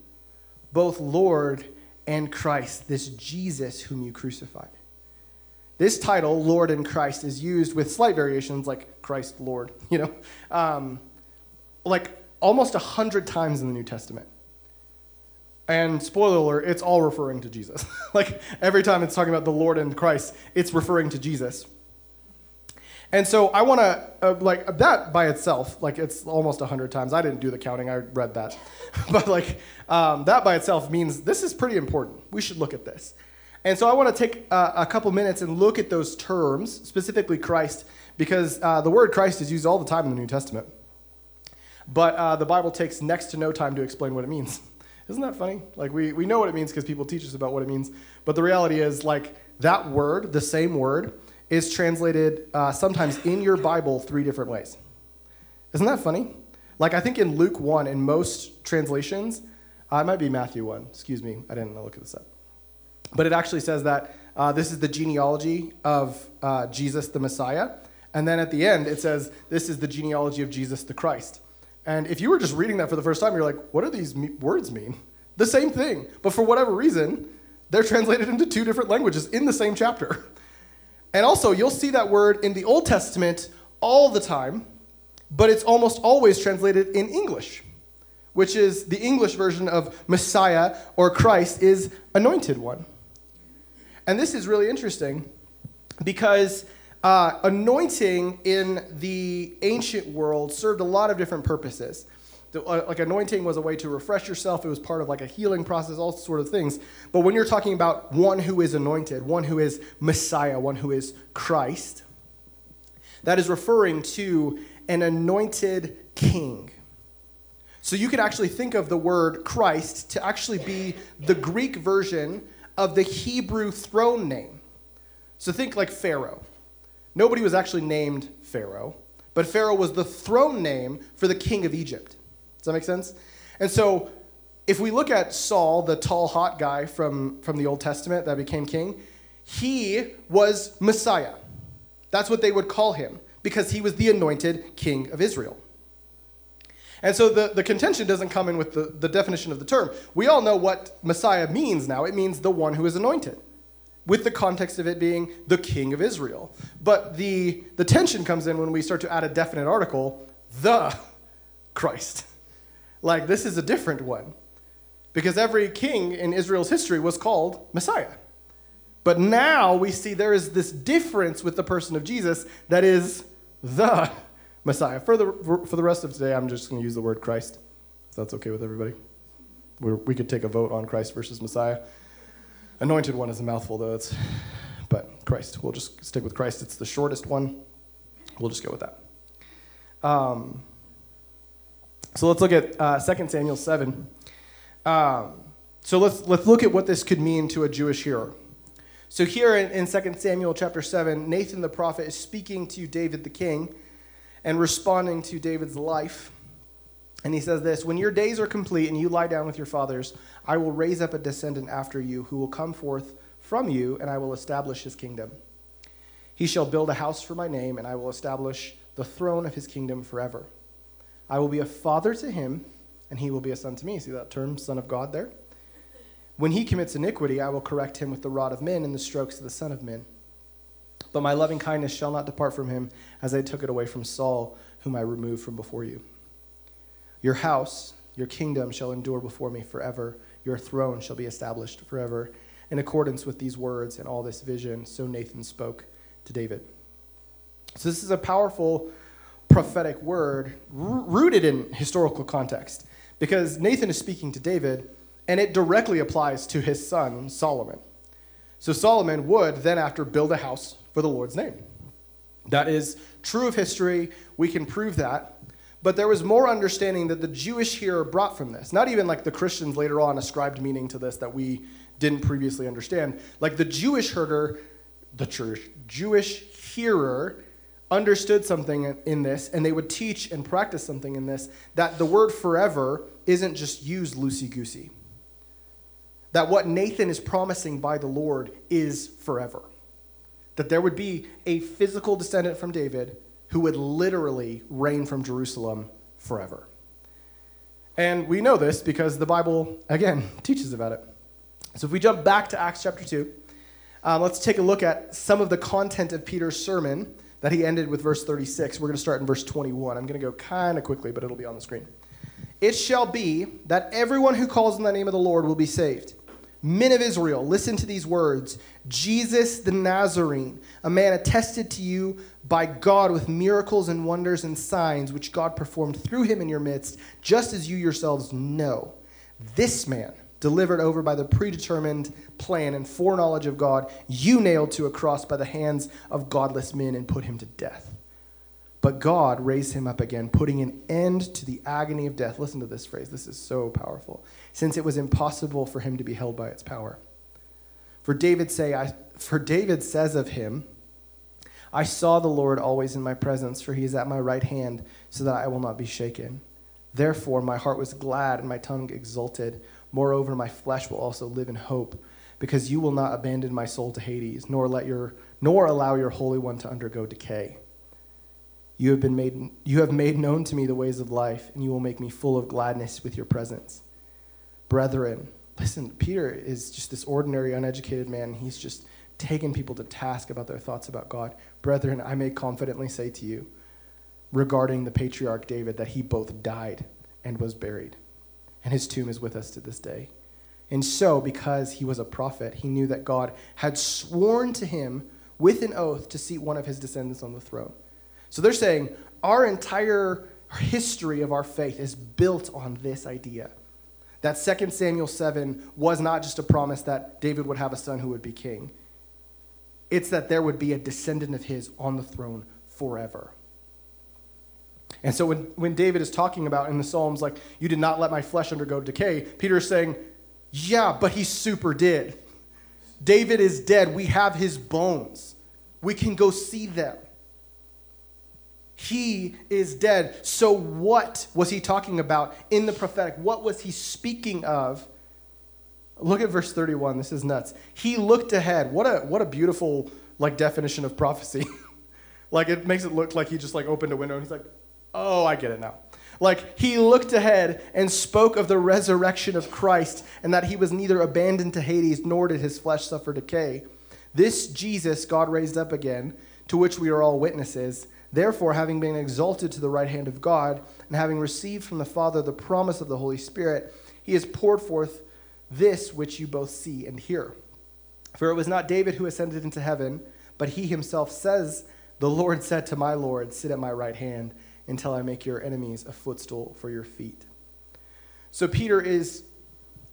[0.73, 1.67] both Lord
[2.07, 4.71] and Christ, this Jesus whom you crucified.
[5.81, 10.15] This title, Lord and Christ, is used with slight variations like Christ Lord, you know,
[10.51, 11.01] um,
[11.87, 14.29] like almost a hundred times in the New Testament.
[15.69, 17.83] And spoiler alert, it's all referring to Jesus.
[18.15, 21.65] like every time it's talking about the Lord and Christ, it's referring to Jesus.
[23.11, 27.15] And so I want to, uh, like, that by itself, like, it's almost 100 times.
[27.15, 28.57] I didn't do the counting, I read that.
[29.11, 32.21] but, like, um, that by itself means this is pretty important.
[32.31, 33.15] We should look at this.
[33.65, 36.73] And so I want to take uh, a couple minutes and look at those terms,
[36.73, 37.85] specifically Christ,
[38.17, 40.67] because uh, the word Christ is used all the time in the New Testament.
[41.87, 44.61] But uh, the Bible takes next to no time to explain what it means.
[45.09, 45.61] Isn't that funny?
[45.77, 47.91] Like, we, we know what it means because people teach us about what it means.
[48.25, 51.13] But the reality is, like, that word, the same word,
[51.51, 54.79] is translated uh, sometimes in your Bible three different ways.
[55.73, 56.37] Isn't that funny?
[56.79, 59.43] Like, I think in Luke 1, in most translations,
[59.93, 60.87] uh, it might be Matthew 1.
[60.91, 62.30] Excuse me, I didn't look at this up.
[63.13, 67.71] But it actually says that uh, this is the genealogy of uh, Jesus the Messiah.
[68.15, 71.41] And then at the end, it says, This is the genealogy of Jesus the Christ.
[71.87, 73.91] And if you were just reading that for the first time, you're like, What do
[73.91, 74.97] these me- words mean?
[75.37, 76.07] The same thing.
[76.21, 77.31] But for whatever reason,
[77.71, 80.25] they're translated into two different languages in the same chapter.
[81.13, 83.49] And also, you'll see that word in the Old Testament
[83.81, 84.65] all the time,
[85.29, 87.65] but it's almost always translated in English
[88.33, 92.85] which is the English version of Messiah or Christ, is anointed one.
[94.11, 95.31] And this is really interesting
[96.03, 96.65] because
[97.05, 102.07] uh, anointing in the ancient world served a lot of different purposes.
[102.53, 104.65] Uh, like anointing was a way to refresh yourself.
[104.65, 106.81] It was part of like a healing process, all sort of things.
[107.13, 110.91] But when you're talking about one who is anointed, one who is Messiah, one who
[110.91, 112.03] is Christ,
[113.23, 116.73] that is referring to an anointed king.
[117.81, 122.43] So you could actually think of the word Christ to actually be the Greek version
[122.81, 124.59] of the Hebrew throne name.
[125.37, 126.41] So think like Pharaoh.
[127.15, 128.97] Nobody was actually named Pharaoh,
[129.35, 132.17] but Pharaoh was the throne name for the king of Egypt.
[132.57, 133.13] Does that make sense?
[133.59, 134.11] And so
[134.67, 138.39] if we look at Saul, the tall, hot guy from, from the Old Testament that
[138.39, 138.99] became king,
[139.45, 141.35] he was Messiah.
[142.11, 145.59] That's what they would call him because he was the anointed king of Israel.
[147.03, 149.91] And so the, the contention doesn't come in with the, the definition of the term.
[150.15, 152.05] We all know what Messiah means now.
[152.05, 153.39] It means the one who is anointed,
[154.07, 156.55] with the context of it being the king of Israel.
[156.83, 160.29] But the, the tension comes in when we start to add a definite article,
[160.61, 160.95] the
[161.75, 162.27] Christ.
[163.03, 164.35] Like, this is a different one.
[165.13, 168.13] Because every king in Israel's history was called Messiah.
[169.03, 173.25] But now we see there is this difference with the person of Jesus that is
[173.63, 174.11] the
[174.65, 175.01] Messiah.
[175.01, 175.33] For the,
[175.67, 177.59] for the rest of today, I'm just going to use the word Christ,
[178.11, 178.95] if that's okay with everybody.
[179.81, 181.81] We're, we could take a vote on Christ versus Messiah.
[182.81, 183.95] Anointed one is a mouthful, though.
[183.95, 184.15] It's,
[184.89, 185.63] but Christ.
[185.63, 186.63] We'll just stick with Christ.
[186.63, 187.63] It's the shortest one.
[188.39, 188.99] We'll just go with that.
[190.07, 190.63] Um,
[192.15, 194.07] so let's look at uh, 2 Samuel 7.
[194.85, 195.33] Um,
[195.83, 198.35] so let's, let's look at what this could mean to a Jewish hearer.
[199.09, 203.25] So here in, in 2 Samuel chapter 7, Nathan the prophet is speaking to David
[203.25, 203.75] the king
[204.45, 206.31] and responding to David's life.
[207.25, 209.67] And he says this When your days are complete and you lie down with your
[209.67, 210.15] fathers,
[210.47, 214.09] I will raise up a descendant after you who will come forth from you, and
[214.09, 215.31] I will establish his kingdom.
[216.35, 219.55] He shall build a house for my name, and I will establish the throne of
[219.55, 220.45] his kingdom forever.
[221.29, 222.65] I will be a father to him,
[223.11, 223.99] and he will be a son to me.
[223.99, 225.31] See that term, son of God, there?
[226.37, 228.99] When he commits iniquity, I will correct him with the rod of men and the
[228.99, 230.07] strokes of the Son of Men.
[231.13, 232.91] But my loving kindness shall not depart from him,
[233.23, 236.03] as I took it away from Saul, whom I removed from before you.
[237.23, 240.17] Your house, your kingdom shall endure before me forever.
[240.45, 242.31] Your throne shall be established forever.
[242.71, 245.85] In accordance with these words and all this vision, so Nathan spoke
[246.25, 246.63] to David.
[247.77, 248.91] So, this is a powerful
[249.49, 252.87] prophetic word rooted in historical context
[253.19, 254.91] because Nathan is speaking to David
[255.27, 257.79] and it directly applies to his son, Solomon.
[258.61, 261.55] So, Solomon would then, after, build a house for the Lord's name.
[262.49, 264.11] That is true of history.
[264.37, 265.37] We can prove that.
[265.83, 268.73] But there was more understanding that the Jewish hearer brought from this.
[268.73, 271.65] Not even like the Christians later on ascribed meaning to this that we
[271.99, 273.21] didn't previously understand.
[273.41, 274.61] Like the Jewish herder,
[275.17, 276.41] the church, Jewish
[276.75, 277.45] hearer
[277.91, 282.05] understood something in this and they would teach and practice something in this that the
[282.05, 284.91] word forever isn't just used loosey goosey.
[286.33, 289.63] That what Nathan is promising by the Lord is forever.
[290.57, 293.17] That there would be a physical descendant from David
[293.49, 296.69] who would literally reign from Jerusalem forever.
[297.97, 301.05] And we know this because the Bible, again, teaches about it.
[301.77, 303.33] So if we jump back to Acts chapter 2,
[304.03, 307.65] um, let's take a look at some of the content of Peter's sermon that he
[307.65, 308.81] ended with verse 36.
[308.81, 309.97] We're going to start in verse 21.
[309.97, 311.87] I'm going to go kind of quickly, but it'll be on the screen.
[312.61, 315.67] It shall be that everyone who calls on the name of the Lord will be
[315.67, 316.15] saved.
[316.63, 322.19] Men of Israel, listen to these words Jesus the Nazarene, a man attested to you
[322.49, 326.61] by God with miracles and wonders and signs which God performed through him in your
[326.61, 328.95] midst, just as you yourselves know.
[329.57, 334.87] This man, delivered over by the predetermined plan and foreknowledge of God, you nailed to
[334.87, 337.95] a cross by the hands of godless men and put him to death.
[338.81, 342.39] But God raised him up again, putting an end to the agony of death.
[342.39, 343.11] Listen to this phrase.
[343.11, 344.25] This is so powerful.
[344.53, 346.99] Since it was impossible for him to be held by its power.
[348.03, 350.65] For David say, I, for David says of him,
[351.73, 354.85] I saw the Lord always in my presence, for he is at my right hand,
[355.09, 356.41] so that I will not be shaken.
[356.93, 359.61] Therefore my heart was glad and my tongue exulted.
[359.93, 362.03] Moreover, my flesh will also live in hope,
[362.39, 366.11] because you will not abandon my soul to Hades, nor let your nor allow your
[366.11, 367.59] holy one to undergo decay.
[368.77, 371.63] You have been made you have made known to me the ways of life, and
[371.63, 373.83] you will make me full of gladness with your presence.
[374.71, 375.29] Brethren,
[375.59, 378.33] listen, Peter is just this ordinary, uneducated man.
[378.33, 378.87] He's just
[379.19, 381.35] taken people to task about their thoughts about God.
[381.61, 383.47] Brethren, I may confidently say to you
[384.33, 386.87] regarding the patriarch David that he both died
[387.25, 387.97] and was buried
[388.65, 390.09] and his tomb is with us to this day.
[390.71, 395.09] And so, because he was a prophet, he knew that God had sworn to him
[395.39, 397.73] with an oath to seat one of his descendants on the throne.
[398.29, 400.29] So they're saying our entire
[400.61, 403.51] history of our faith is built on this idea.
[404.23, 407.99] That 2 Samuel 7 was not just a promise that David would have a son
[407.99, 408.71] who would be king,
[409.91, 413.33] it's that there would be a descendant of his on the throne forever.
[415.03, 417.99] And so when, when David is talking about in the Psalms, like, you did not
[417.99, 419.97] let my flesh undergo decay, Peter is saying,
[420.51, 422.19] yeah, but he super did.
[423.03, 423.95] David is dead.
[423.95, 425.35] We have his bones.
[425.81, 426.97] We can go see them.
[428.81, 430.25] He is dead.
[430.25, 433.17] So, what was he talking about in the prophetic?
[433.19, 434.87] What was he speaking of?
[435.99, 436.97] Look at verse 31.
[436.97, 437.53] This is nuts.
[437.75, 438.73] He looked ahead.
[438.73, 441.45] What a, what a beautiful like definition of prophecy.
[442.31, 444.45] like it makes it look like he just like opened a window and he's like,
[444.95, 445.75] Oh, I get it now.
[446.19, 450.73] Like he looked ahead and spoke of the resurrection of Christ and that he was
[450.73, 453.65] neither abandoned to Hades nor did his flesh suffer decay.
[454.15, 456.15] This Jesus God raised up again,
[456.49, 457.87] to which we are all witnesses.
[458.13, 461.85] Therefore, having been exalted to the right hand of God and having received from the
[461.85, 465.03] Father the promise of the Holy Spirit, he has poured forth
[465.51, 467.33] this which you both see and hear.
[468.17, 470.01] For it was not David who ascended into heaven,
[470.39, 471.65] but he himself says,
[472.01, 474.35] The Lord said to my Lord, Sit at my right hand
[474.67, 477.25] until I make your enemies a footstool for your feet.
[478.33, 479.23] So Peter is,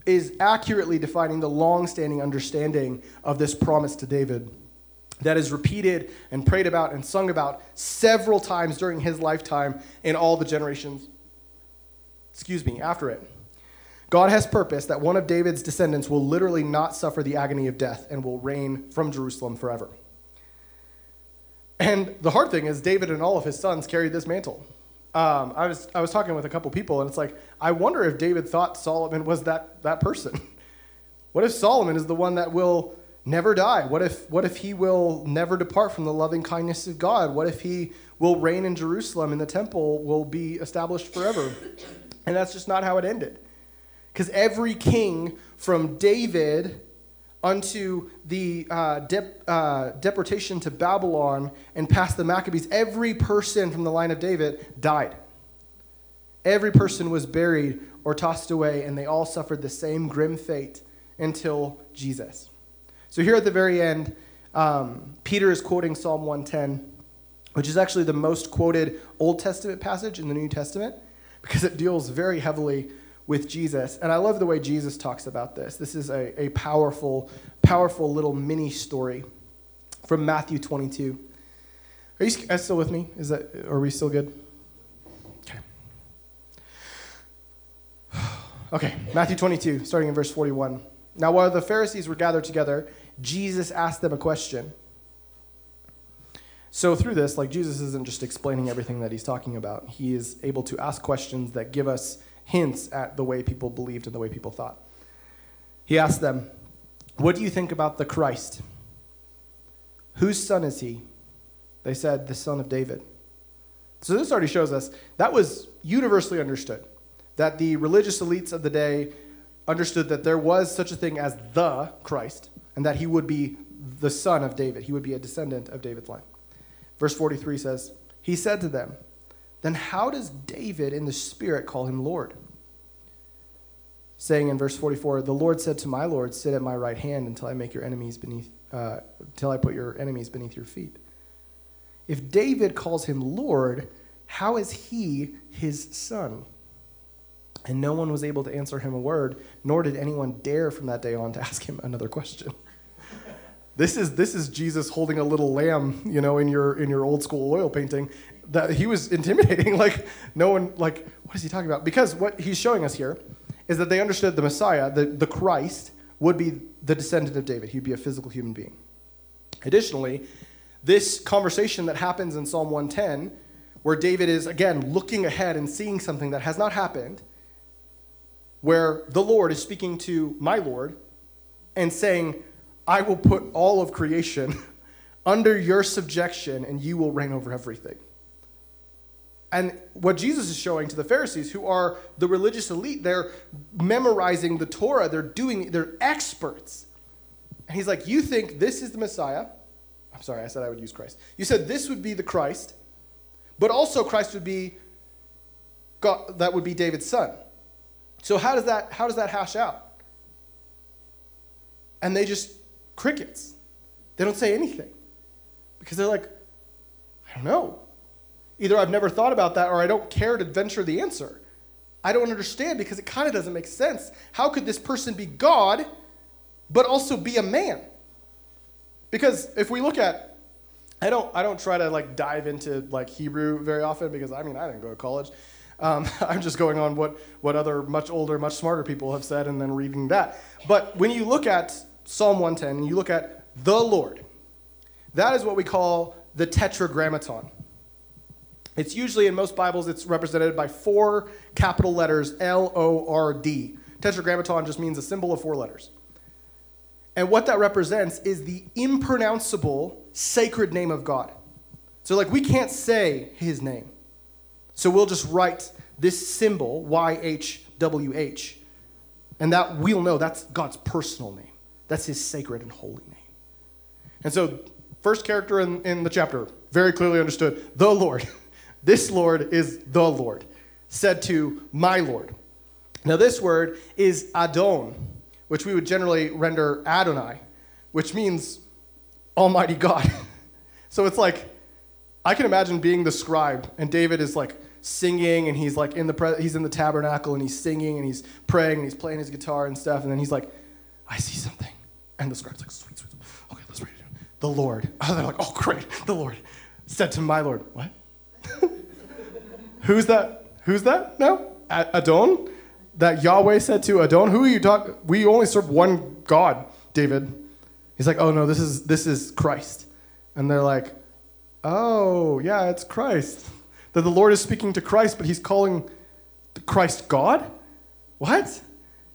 [0.05, 4.49] is accurately defining the long-standing understanding of this promise to David
[5.21, 10.15] that is repeated and prayed about and sung about several times during his lifetime in
[10.15, 11.07] all the generations,
[12.31, 13.21] excuse me, after it.
[14.09, 17.77] God has purpose that one of David's descendants will literally not suffer the agony of
[17.77, 19.89] death and will reign from Jerusalem forever.
[21.79, 24.65] And the hard thing is, David and all of his sons carried this mantle.
[25.13, 28.03] Um, I was I was talking with a couple people, and it's like I wonder
[28.03, 30.39] if David thought Solomon was that that person.
[31.33, 32.95] what if Solomon is the one that will
[33.27, 33.85] never die?
[33.85, 37.35] What if what if he will never depart from the loving kindness of God?
[37.35, 41.53] What if he will reign in Jerusalem and the temple will be established forever?
[42.25, 43.39] And that's just not how it ended.
[44.13, 46.81] Because every king from David
[47.43, 53.83] unto the uh, dep- uh, deportation to Babylon and past the Maccabees, every person from
[53.83, 55.15] the line of David died.
[56.43, 60.81] Every person was buried or tossed away, and they all suffered the same grim fate
[61.19, 62.49] until Jesus.
[63.17, 64.15] So, here at the very end,
[64.53, 66.87] um, Peter is quoting Psalm 110,
[67.53, 70.93] which is actually the most quoted Old Testament passage in the New Testament
[71.41, 72.91] because it deals very heavily
[73.25, 73.97] with Jesus.
[74.03, 75.77] And I love the way Jesus talks about this.
[75.77, 77.31] This is a, a powerful,
[77.63, 79.23] powerful little mini story
[80.05, 81.17] from Matthew 22.
[82.19, 83.07] Are you guys still with me?
[83.17, 84.31] Is that, are we still good?
[85.41, 85.57] Okay.
[88.73, 90.81] Okay, Matthew 22, starting in verse 41.
[91.17, 92.87] Now, while the Pharisees were gathered together,
[93.21, 94.73] Jesus asked them a question.
[96.69, 99.89] So through this, like Jesus isn't just explaining everything that he's talking about.
[99.89, 104.05] He is able to ask questions that give us hints at the way people believed
[104.05, 104.77] and the way people thought.
[105.85, 106.51] He asked them,
[107.17, 108.61] "What do you think about the Christ?
[110.15, 111.01] Whose son is he?"
[111.83, 113.01] They said, "The son of David."
[114.01, 116.85] So this already shows us that was universally understood
[117.37, 119.13] that the religious elites of the day
[119.67, 123.57] understood that there was such a thing as the Christ and that he would be
[123.99, 124.83] the son of David.
[124.83, 126.21] He would be a descendant of David's line.
[126.99, 128.93] Verse 43 says, He said to them,
[129.61, 132.35] Then how does David in the Spirit call him Lord?
[134.19, 137.25] Saying in verse 44, The Lord said to my Lord, Sit at my right hand
[137.25, 140.97] until I make your enemies beneath, uh, until I put your enemies beneath your feet.
[142.07, 143.87] If David calls him Lord,
[144.27, 146.45] how is he his son?
[147.65, 150.85] And no one was able to answer him a word, nor did anyone dare from
[150.85, 152.53] that day on to ask him another question.
[153.77, 157.05] This is this is Jesus holding a little lamb, you know, in your in your
[157.05, 158.09] old school oil painting.
[158.49, 159.77] That he was intimidating.
[159.77, 161.85] Like no one like what is he talking about?
[161.85, 163.19] Because what he's showing us here
[163.67, 167.69] is that they understood the Messiah, the, the Christ, would be the descendant of David.
[167.69, 168.75] He'd be a physical human being.
[169.63, 170.25] Additionally,
[170.83, 173.31] this conversation that happens in Psalm 110,
[173.83, 177.21] where David is again looking ahead and seeing something that has not happened,
[178.61, 180.97] where the Lord is speaking to my Lord
[181.75, 182.43] and saying,
[182.87, 184.57] I will put all of creation
[185.25, 187.97] under your subjection and you will reign over everything.
[189.51, 193.31] And what Jesus is showing to the Pharisees, who are the religious elite, they're
[193.81, 196.85] memorizing the Torah, they're doing, they're experts.
[197.67, 199.47] And he's like, You think this is the Messiah?
[200.13, 201.19] I'm sorry, I said I would use Christ.
[201.37, 202.73] You said this would be the Christ,
[203.59, 204.77] but also Christ would be
[206.01, 207.31] God, that would be David's son.
[208.23, 209.93] So how does that how does that hash out?
[212.01, 212.51] And they just
[212.97, 213.53] crickets.
[214.17, 214.89] They don't say anything
[215.79, 216.25] because they're like,
[217.29, 217.79] I don't know.
[218.59, 221.39] Either I've never thought about that or I don't care to venture the answer.
[222.03, 224.11] I don't understand because it kind of doesn't make sense.
[224.33, 225.85] How could this person be God
[226.69, 227.81] but also be a man?
[229.11, 230.37] Because if we look at
[231.01, 234.41] I don't I don't try to like dive into like Hebrew very often because I
[234.41, 235.29] mean I didn't go to college.
[235.79, 239.47] Um, I'm just going on what what other much older, much smarter people have said
[239.47, 240.39] and then reading that.
[240.67, 241.75] But when you look at
[242.09, 244.23] Psalm 110 and you look at the Lord,
[245.13, 247.51] that is what we call the tetragrammaton.
[248.77, 253.77] It's usually in most Bibles, it's represented by four capital letters L O R D.
[253.99, 255.91] Tetragrammaton just means a symbol of four letters.
[257.17, 261.33] And what that represents is the impronounceable sacred name of God.
[262.03, 263.89] So, like, we can't say his name.
[264.75, 268.57] So, we'll just write this symbol, YHWH,
[269.41, 271.49] and that we'll know that's God's personal name.
[271.87, 273.15] That's his sacred and holy name.
[274.23, 274.59] And so,
[275.01, 278.27] first character in, in the chapter, very clearly understood the Lord.
[278.83, 280.45] this Lord is the Lord,
[280.87, 282.35] said to my Lord.
[283.05, 284.93] Now, this word is Adon,
[285.47, 287.39] which we would generally render Adonai,
[287.93, 288.59] which means
[289.37, 290.11] Almighty God.
[290.89, 291.45] so it's like,
[292.25, 296.07] I can imagine being the scribe, and David is like singing, and he's like in
[296.07, 299.19] the pre- he's in the tabernacle, and he's singing, and he's praying, and he's playing
[299.19, 300.51] his guitar and stuff, and then he's like,
[301.07, 301.71] I see something.
[302.19, 303.23] And the scribe's like, sweet, sweet, sweet.
[303.51, 303.99] Okay, let's read it.
[303.99, 304.25] Down.
[304.39, 304.89] The Lord.
[305.01, 305.85] Oh, they're like, oh, great.
[306.05, 306.35] The Lord
[306.87, 307.91] said to my Lord, what?
[309.81, 310.45] Who's that?
[310.63, 311.19] Who's that?
[311.19, 311.53] No?
[311.69, 312.49] Adon?
[312.95, 314.31] That Yahweh said to Adon?
[314.31, 314.95] Who are you talking?
[315.05, 317.31] We only serve one God, David.
[317.95, 319.85] He's like, oh no, this is this is Christ.
[320.35, 320.93] And they're like,
[321.63, 323.45] oh yeah, it's Christ.
[323.93, 325.89] That the Lord is speaking to Christ, but he's calling
[326.65, 327.49] Christ God?
[328.17, 328.61] What?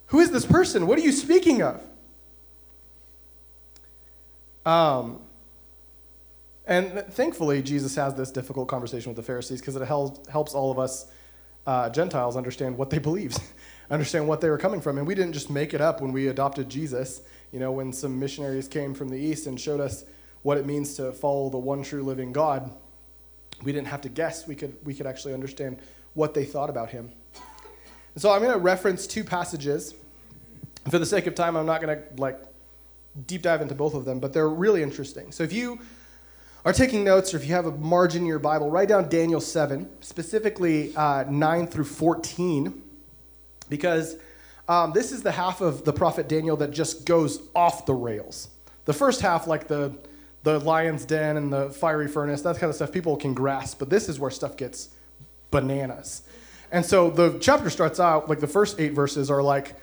[0.07, 0.87] Who is this person?
[0.87, 1.81] What are you speaking of?
[4.65, 5.19] Um,
[6.65, 10.79] and thankfully, Jesus has this difficult conversation with the Pharisees because it helps all of
[10.79, 11.07] us
[11.65, 13.41] uh, Gentiles understand what they believed,
[13.89, 14.97] understand what they were coming from.
[14.97, 17.21] And we didn't just make it up when we adopted Jesus.
[17.51, 20.05] You know, when some missionaries came from the East and showed us
[20.41, 22.71] what it means to follow the one true living God,
[23.63, 24.47] we didn't have to guess.
[24.47, 25.79] We could, we could actually understand
[26.13, 27.11] what they thought about him.
[28.13, 29.95] And so I'm going to reference two passages.
[30.89, 32.39] For the sake of time, I'm not going to like
[33.27, 35.31] deep dive into both of them, but they're really interesting.
[35.31, 35.79] So if you
[36.65, 39.41] are taking notes or if you have a margin in your Bible, write down Daniel
[39.41, 42.81] 7, specifically uh, 9 through 14,
[43.69, 44.17] because
[44.67, 48.49] um, this is the half of the prophet Daniel that just goes off the rails.
[48.85, 49.97] The first half, like the,
[50.43, 53.89] the lion's den and the fiery furnace, that kind of stuff, people can grasp, but
[53.89, 54.89] this is where stuff gets
[55.51, 56.23] bananas.
[56.71, 59.75] And so the chapter starts out, like the first eight verses are like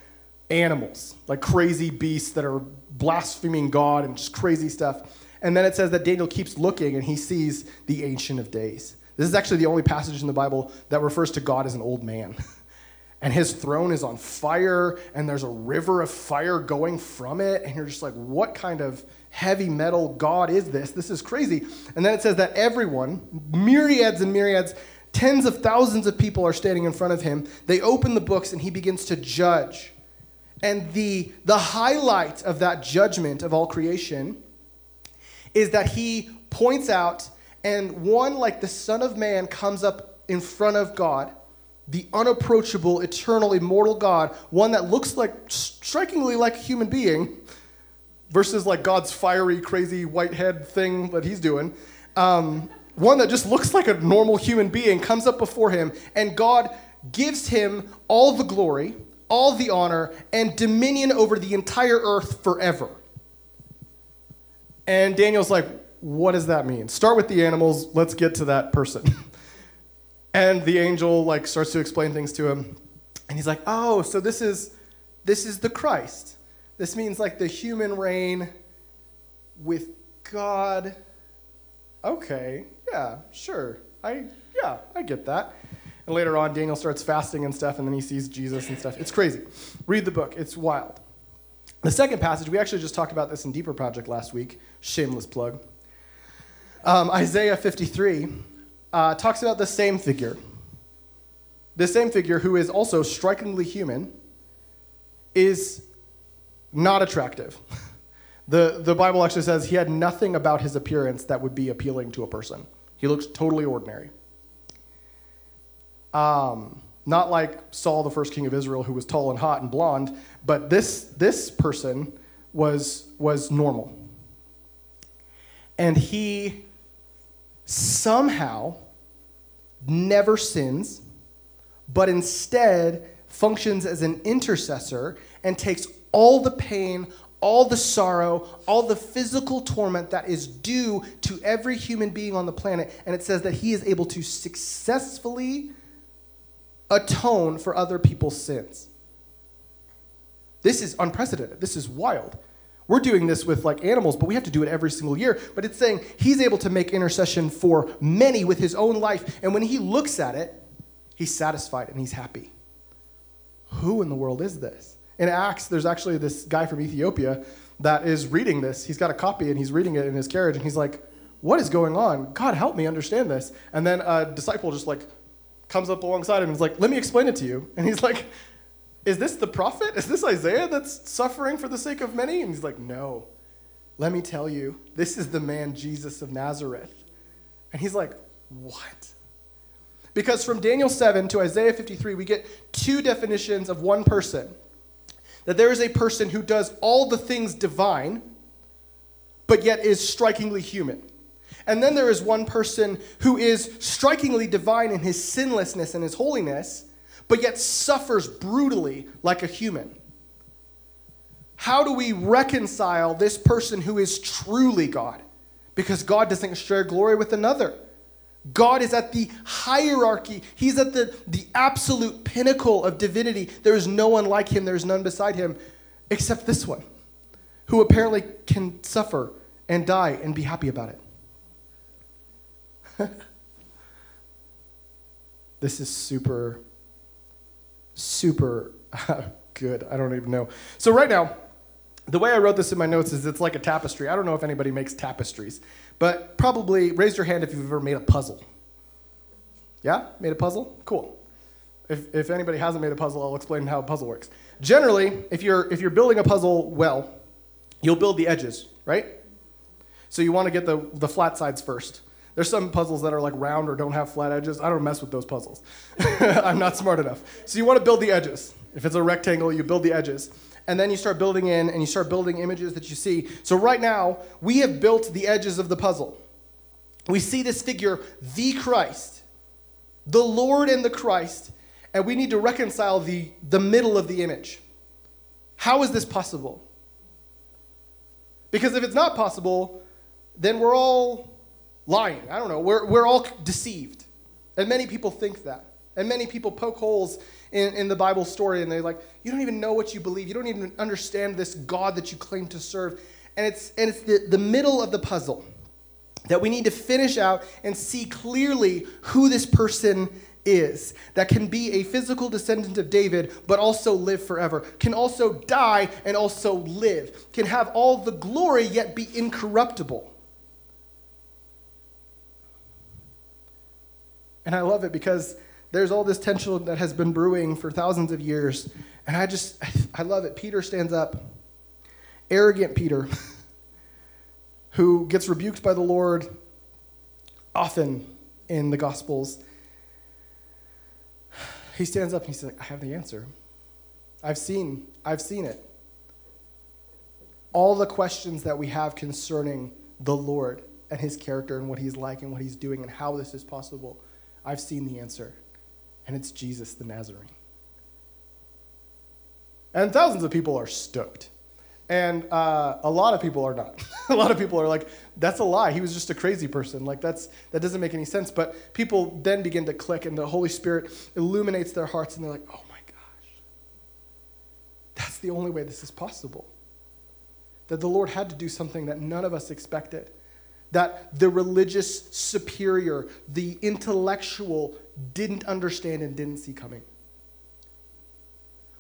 [0.51, 5.17] animals, like crazy beasts that are blaspheming God and just crazy stuff.
[5.43, 8.97] And then it says that Daniel keeps looking and he sees the Ancient of Days.
[9.17, 11.83] This is actually the only passage in the Bible that refers to God as an
[11.83, 12.37] old man.
[13.23, 17.63] and his throne is on fire, and there's a river of fire going from it.
[17.63, 20.93] And you're just like, what kind of heavy metal God is this?
[20.93, 21.67] This is crazy.
[21.95, 24.75] And then it says that everyone, myriads and myriads,
[25.13, 27.47] tens of thousands of people are standing in front of him.
[27.67, 29.93] They open the books, and he begins to judge.
[30.63, 34.43] And the, the highlight of that judgment of all creation
[35.55, 37.29] is that he points out,
[37.65, 41.33] and one like the Son of Man comes up in front of God,
[41.89, 47.39] the unapproachable, eternal, immortal God, one that looks like strikingly like a human being,
[48.31, 51.75] versus like God's fiery, crazy white head thing that he's doing.
[52.17, 56.37] Um, one that just looks like a normal human being comes up before him, and
[56.37, 56.71] God
[57.13, 58.95] gives him all the glory,
[59.31, 62.91] all the honor, and dominion over the entire earth forever.
[64.87, 65.67] And Daniel's like,
[66.01, 66.89] what does that mean?
[66.89, 69.05] Start with the animals, let's get to that person.
[70.35, 72.77] and the angel like starts to explain things to him.
[73.29, 74.75] And he's like, "Oh, so this is
[75.25, 76.37] this is the Christ.
[76.79, 78.49] This means like the human reign
[79.63, 79.89] with
[80.25, 80.97] God.
[82.05, 82.65] Okay.
[82.91, 83.79] Yeah, sure.
[84.03, 84.25] I
[84.55, 85.55] yeah, I get that."
[86.11, 88.99] And later on, Daniel starts fasting and stuff, and then he sees Jesus and stuff.
[88.99, 89.43] It's crazy.
[89.87, 90.99] Read the book, it's wild.
[91.83, 94.59] The second passage, we actually just talked about this in Deeper Project last week.
[94.81, 95.63] Shameless plug.
[96.83, 98.27] Um, Isaiah 53
[98.93, 100.37] uh, talks about the same figure.
[101.77, 104.13] The same figure, who is also strikingly human,
[105.33, 105.85] is
[106.73, 107.57] not attractive.
[108.49, 112.11] The, the Bible actually says he had nothing about his appearance that would be appealing
[112.13, 112.67] to a person.
[112.97, 114.11] He looks totally ordinary.
[116.13, 119.71] Um, not like Saul, the first king of Israel, who was tall and hot and
[119.71, 122.13] blonde, but this, this person
[122.53, 123.97] was, was normal.
[125.79, 126.65] And he
[127.65, 128.77] somehow
[129.87, 131.01] never sins,
[131.93, 137.07] but instead functions as an intercessor and takes all the pain,
[137.41, 142.45] all the sorrow, all the physical torment that is due to every human being on
[142.45, 142.93] the planet.
[143.07, 145.71] And it says that he is able to successfully
[146.91, 148.89] atone for other people's sins.
[150.63, 151.61] This is unprecedented.
[151.61, 152.37] This is wild.
[152.87, 155.39] We're doing this with like animals, but we have to do it every single year.
[155.55, 159.39] But it's saying he's able to make intercession for many with his own life.
[159.43, 160.61] And when he looks at it,
[161.15, 162.53] he's satisfied and he's happy.
[163.75, 164.97] Who in the world is this?
[165.19, 167.45] In Acts, there's actually this guy from Ethiopia
[167.79, 168.85] that is reading this.
[168.85, 171.01] He's got a copy and he's reading it in his carriage and he's like,
[171.43, 172.33] What is going on?
[172.33, 173.53] God, help me understand this.
[173.73, 175.07] And then a disciple just like
[175.71, 177.71] comes up alongside him and is like, Let me explain it to you.
[177.77, 178.27] And he's like,
[179.07, 179.97] Is this the prophet?
[179.97, 182.43] Is this Isaiah that's suffering for the sake of many?
[182.43, 183.27] And he's like, No.
[183.97, 187.05] Let me tell you, this is the man Jesus of Nazareth.
[187.73, 188.13] And he's like,
[188.51, 189.09] What?
[190.13, 194.53] Because from Daniel 7 to Isaiah 53, we get two definitions of one person
[195.45, 198.23] that there is a person who does all the things divine,
[199.47, 201.10] but yet is strikingly human.
[201.67, 206.15] And then there is one person who is strikingly divine in his sinlessness and his
[206.15, 206.87] holiness,
[207.29, 209.97] but yet suffers brutally like a human.
[211.57, 215.23] How do we reconcile this person who is truly God?
[215.75, 217.75] Because God doesn't share glory with another.
[218.55, 220.43] God is at the hierarchy.
[220.55, 223.51] He's at the, the absolute pinnacle of divinity.
[223.63, 225.57] There is no one like him, there is none beside him,
[226.11, 226.83] except this one,
[227.67, 229.33] who apparently can suffer
[229.69, 231.01] and die and be happy about it.
[235.61, 236.61] this is super,
[237.95, 238.73] super
[239.55, 239.87] good.
[239.91, 240.49] I don't even know.
[240.79, 241.37] So, right now,
[242.07, 244.09] the way I wrote this in my notes is it's like a tapestry.
[244.09, 245.61] I don't know if anybody makes tapestries,
[245.99, 248.43] but probably raise your hand if you've ever made a puzzle.
[249.83, 250.09] Yeah?
[250.19, 250.77] Made a puzzle?
[250.85, 251.17] Cool.
[251.89, 254.31] If, if anybody hasn't made a puzzle, I'll explain how a puzzle works.
[254.61, 257.11] Generally, if you're, if you're building a puzzle well,
[257.81, 259.07] you'll build the edges, right?
[260.09, 262.01] So you want to get the, the flat sides first.
[262.35, 264.61] There's some puzzles that are like round or don't have flat edges.
[264.61, 265.63] I don't mess with those puzzles.
[265.99, 267.23] I'm not smart enough.
[267.45, 268.55] So you want to build the edges.
[268.75, 270.31] If it's a rectangle, you build the edges.
[270.67, 273.29] And then you start building in and you start building images that you see.
[273.43, 276.17] So right now, we have built the edges of the puzzle.
[277.09, 277.99] We see this figure,
[278.37, 279.23] the Christ,
[280.07, 281.51] the Lord and the Christ,
[281.93, 284.61] and we need to reconcile the, the middle of the image.
[285.57, 286.63] How is this possible?
[288.51, 289.83] Because if it's not possible,
[290.37, 291.30] then we're all
[291.91, 292.23] lying.
[292.31, 292.61] I don't know.
[292.61, 294.05] We're, we're all deceived.
[294.57, 295.65] And many people think that.
[295.97, 297.19] And many people poke holes
[297.53, 300.29] in, in the Bible story and they're like, you don't even know what you believe.
[300.29, 303.01] You don't even understand this God that you claim to serve.
[303.37, 305.45] And it's, and it's the, the middle of the puzzle
[306.29, 310.09] that we need to finish out and see clearly who this person
[310.45, 315.33] is that can be a physical descendant of David, but also live forever, can also
[315.33, 320.10] die and also live, can have all the glory yet be incorruptible.
[324.51, 325.37] And I love it because
[325.71, 328.69] there's all this tension that has been brewing for thousands of years.
[329.07, 329.63] And I just,
[329.95, 330.35] I love it.
[330.35, 331.23] Peter stands up,
[332.31, 333.09] arrogant Peter,
[334.71, 336.27] who gets rebuked by the Lord
[337.55, 338.07] often
[338.49, 339.39] in the Gospels
[341.81, 343.27] he stands up and he's like, I have the answer.
[344.23, 345.65] I've seen, I've seen it.
[347.55, 351.97] All the questions that we have concerning the Lord and his character and what he's
[351.97, 353.99] like and what he's doing and how this is possible,
[354.45, 355.35] I've seen the answer.
[356.07, 357.29] And it's Jesus the Nazarene.
[359.73, 361.31] And thousands of people are stoked.
[361.89, 363.85] And uh, a lot of people are not.
[364.09, 365.73] a lot of people are like, that's a lie.
[365.73, 366.85] He was just a crazy person.
[366.85, 368.31] Like, that's, that doesn't make any sense.
[368.31, 372.31] But people then begin to click, and the Holy Spirit illuminates their hearts, and they're
[372.31, 373.43] like, oh my gosh.
[374.95, 376.49] That's the only way this is possible.
[377.67, 380.11] That the Lord had to do something that none of us expected.
[380.73, 384.77] That the religious superior, the intellectual,
[385.15, 386.83] didn't understand and didn't see coming.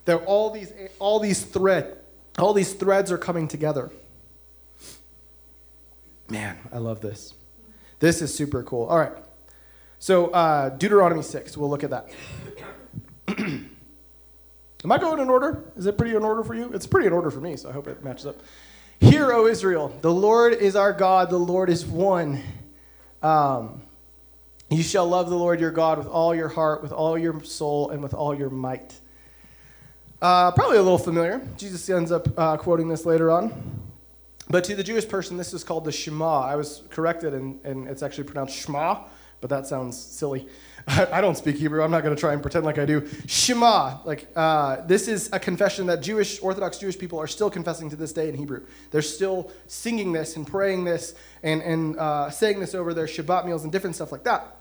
[0.05, 1.97] That all these, all these threads
[2.38, 3.91] all these threads are coming together.
[6.28, 7.34] Man, I love this.
[7.99, 8.86] This is super cool.
[8.86, 9.12] All right.
[9.99, 12.09] So, uh, Deuteronomy 6, we'll look at that.
[13.38, 13.70] Am
[14.91, 15.64] I going in order?
[15.76, 16.70] Is it pretty in order for you?
[16.72, 18.36] It's pretty in order for me, so I hope it matches up.
[19.01, 22.42] Hear, O Israel, the Lord is our God, the Lord is one.
[23.22, 23.80] Um,
[24.68, 27.90] you shall love the Lord your God with all your heart, with all your soul,
[27.90, 28.94] and with all your might.
[30.20, 31.40] Uh, probably a little familiar.
[31.57, 33.80] Jesus ends up uh, quoting this later on.
[34.51, 36.42] But to the Jewish person, this is called the Shema.
[36.42, 39.05] I was corrected, and, and it's actually pronounced Shema,
[39.40, 40.46] but that sounds silly.
[40.89, 41.83] I don't speak Hebrew.
[41.83, 43.07] I'm not going to try and pretend like I do.
[43.26, 47.91] Shema, like uh, this is a confession that Jewish Orthodox Jewish people are still confessing
[47.91, 48.64] to this day in Hebrew.
[48.91, 53.47] They're still singing this and praying this and and uh, saying this over their Shabbat
[53.47, 54.57] meals and different stuff like that,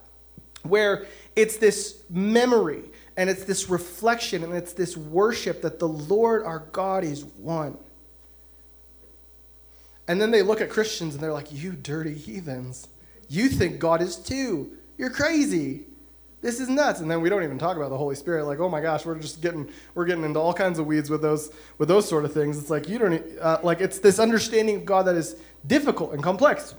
[0.64, 2.84] where it's this memory
[3.16, 7.78] and it's this reflection and it's this worship that the Lord our God is one.
[10.08, 12.88] And then they look at Christians and they're like, You dirty heathens.
[13.30, 14.72] You think God is two.
[14.98, 15.86] You're crazy.
[16.42, 17.02] This is nuts.
[17.02, 18.46] And then we don't even talk about the Holy Spirit.
[18.46, 21.22] Like, oh my gosh, we're just getting we're getting into all kinds of weeds with
[21.22, 22.58] those with those sort of things.
[22.58, 25.36] It's like you don't uh, like it's this understanding of God that is
[25.68, 26.76] difficult and complex.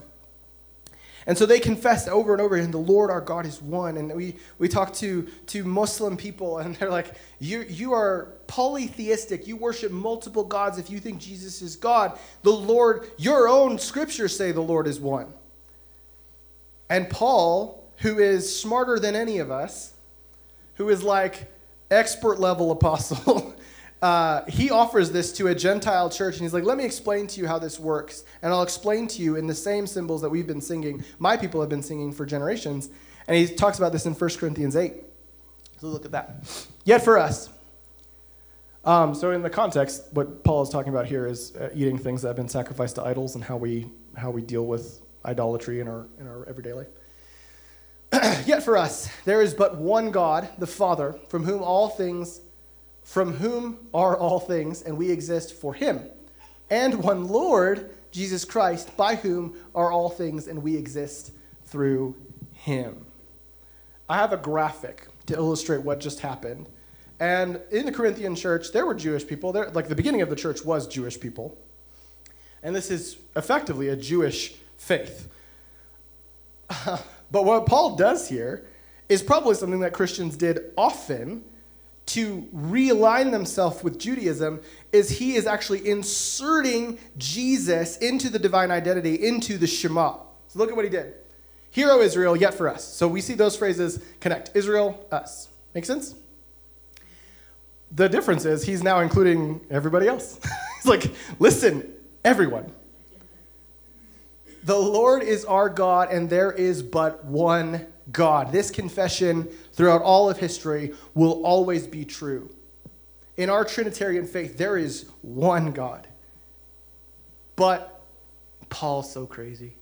[1.26, 3.98] And so they confess over and over again, the Lord our God is one.
[3.98, 9.46] And we, we talk to, to Muslim people, and they're like, you, you are polytheistic.
[9.46, 12.18] You worship multiple gods if you think Jesus is God.
[12.42, 15.32] The Lord, your own scriptures say the Lord is one.
[16.88, 19.92] And Paul, who is smarter than any of us,
[20.74, 21.50] who is like
[21.90, 23.54] expert level apostle,
[24.02, 27.40] uh, he offers this to a Gentile church, and he's like, Let me explain to
[27.40, 28.24] you how this works.
[28.42, 31.60] And I'll explain to you in the same symbols that we've been singing, my people
[31.60, 32.90] have been singing for generations.
[33.28, 34.94] And he talks about this in 1 Corinthians 8.
[35.80, 36.66] So look at that.
[36.84, 37.48] Yet for us,
[38.84, 42.22] um, so in the context, what Paul is talking about here is uh, eating things
[42.22, 43.86] that have been sacrificed to idols and how we,
[44.16, 46.88] how we deal with idolatry in our, in our everyday life.
[48.46, 52.40] Yet for us, there is but one God, the Father, from whom all things
[53.10, 56.00] from whom are all things, and we exist for him,
[56.70, 61.32] and one Lord, Jesus Christ, by whom are all things, and we exist
[61.66, 62.14] through
[62.52, 63.04] him.
[64.08, 66.68] I have a graphic to illustrate what just happened.
[67.18, 69.52] And in the Corinthian church, there were Jewish people.
[69.52, 71.58] There, like the beginning of the church was Jewish people.
[72.62, 75.28] And this is effectively a Jewish faith.
[77.30, 78.66] but what Paul does here
[79.08, 81.44] is probably something that Christians did often
[82.06, 84.60] to realign themselves with Judaism
[84.92, 90.16] is he is actually inserting Jesus into the divine identity, into the Shema.
[90.48, 91.14] So look at what he did.
[91.70, 92.84] Hear, O Israel, yet for us.
[92.84, 94.50] So we see those phrases connect.
[94.54, 95.48] Israel, us.
[95.72, 96.16] Make sense?
[97.92, 100.40] The difference is he's now including everybody else.
[100.76, 101.92] he's like, listen,
[102.24, 102.72] everyone.
[104.62, 108.52] The Lord is our God, and there is but one God.
[108.52, 112.50] This confession throughout all of history will always be true.
[113.36, 116.06] In our Trinitarian faith, there is one God.
[117.56, 118.02] But
[118.68, 119.76] Paul's so crazy.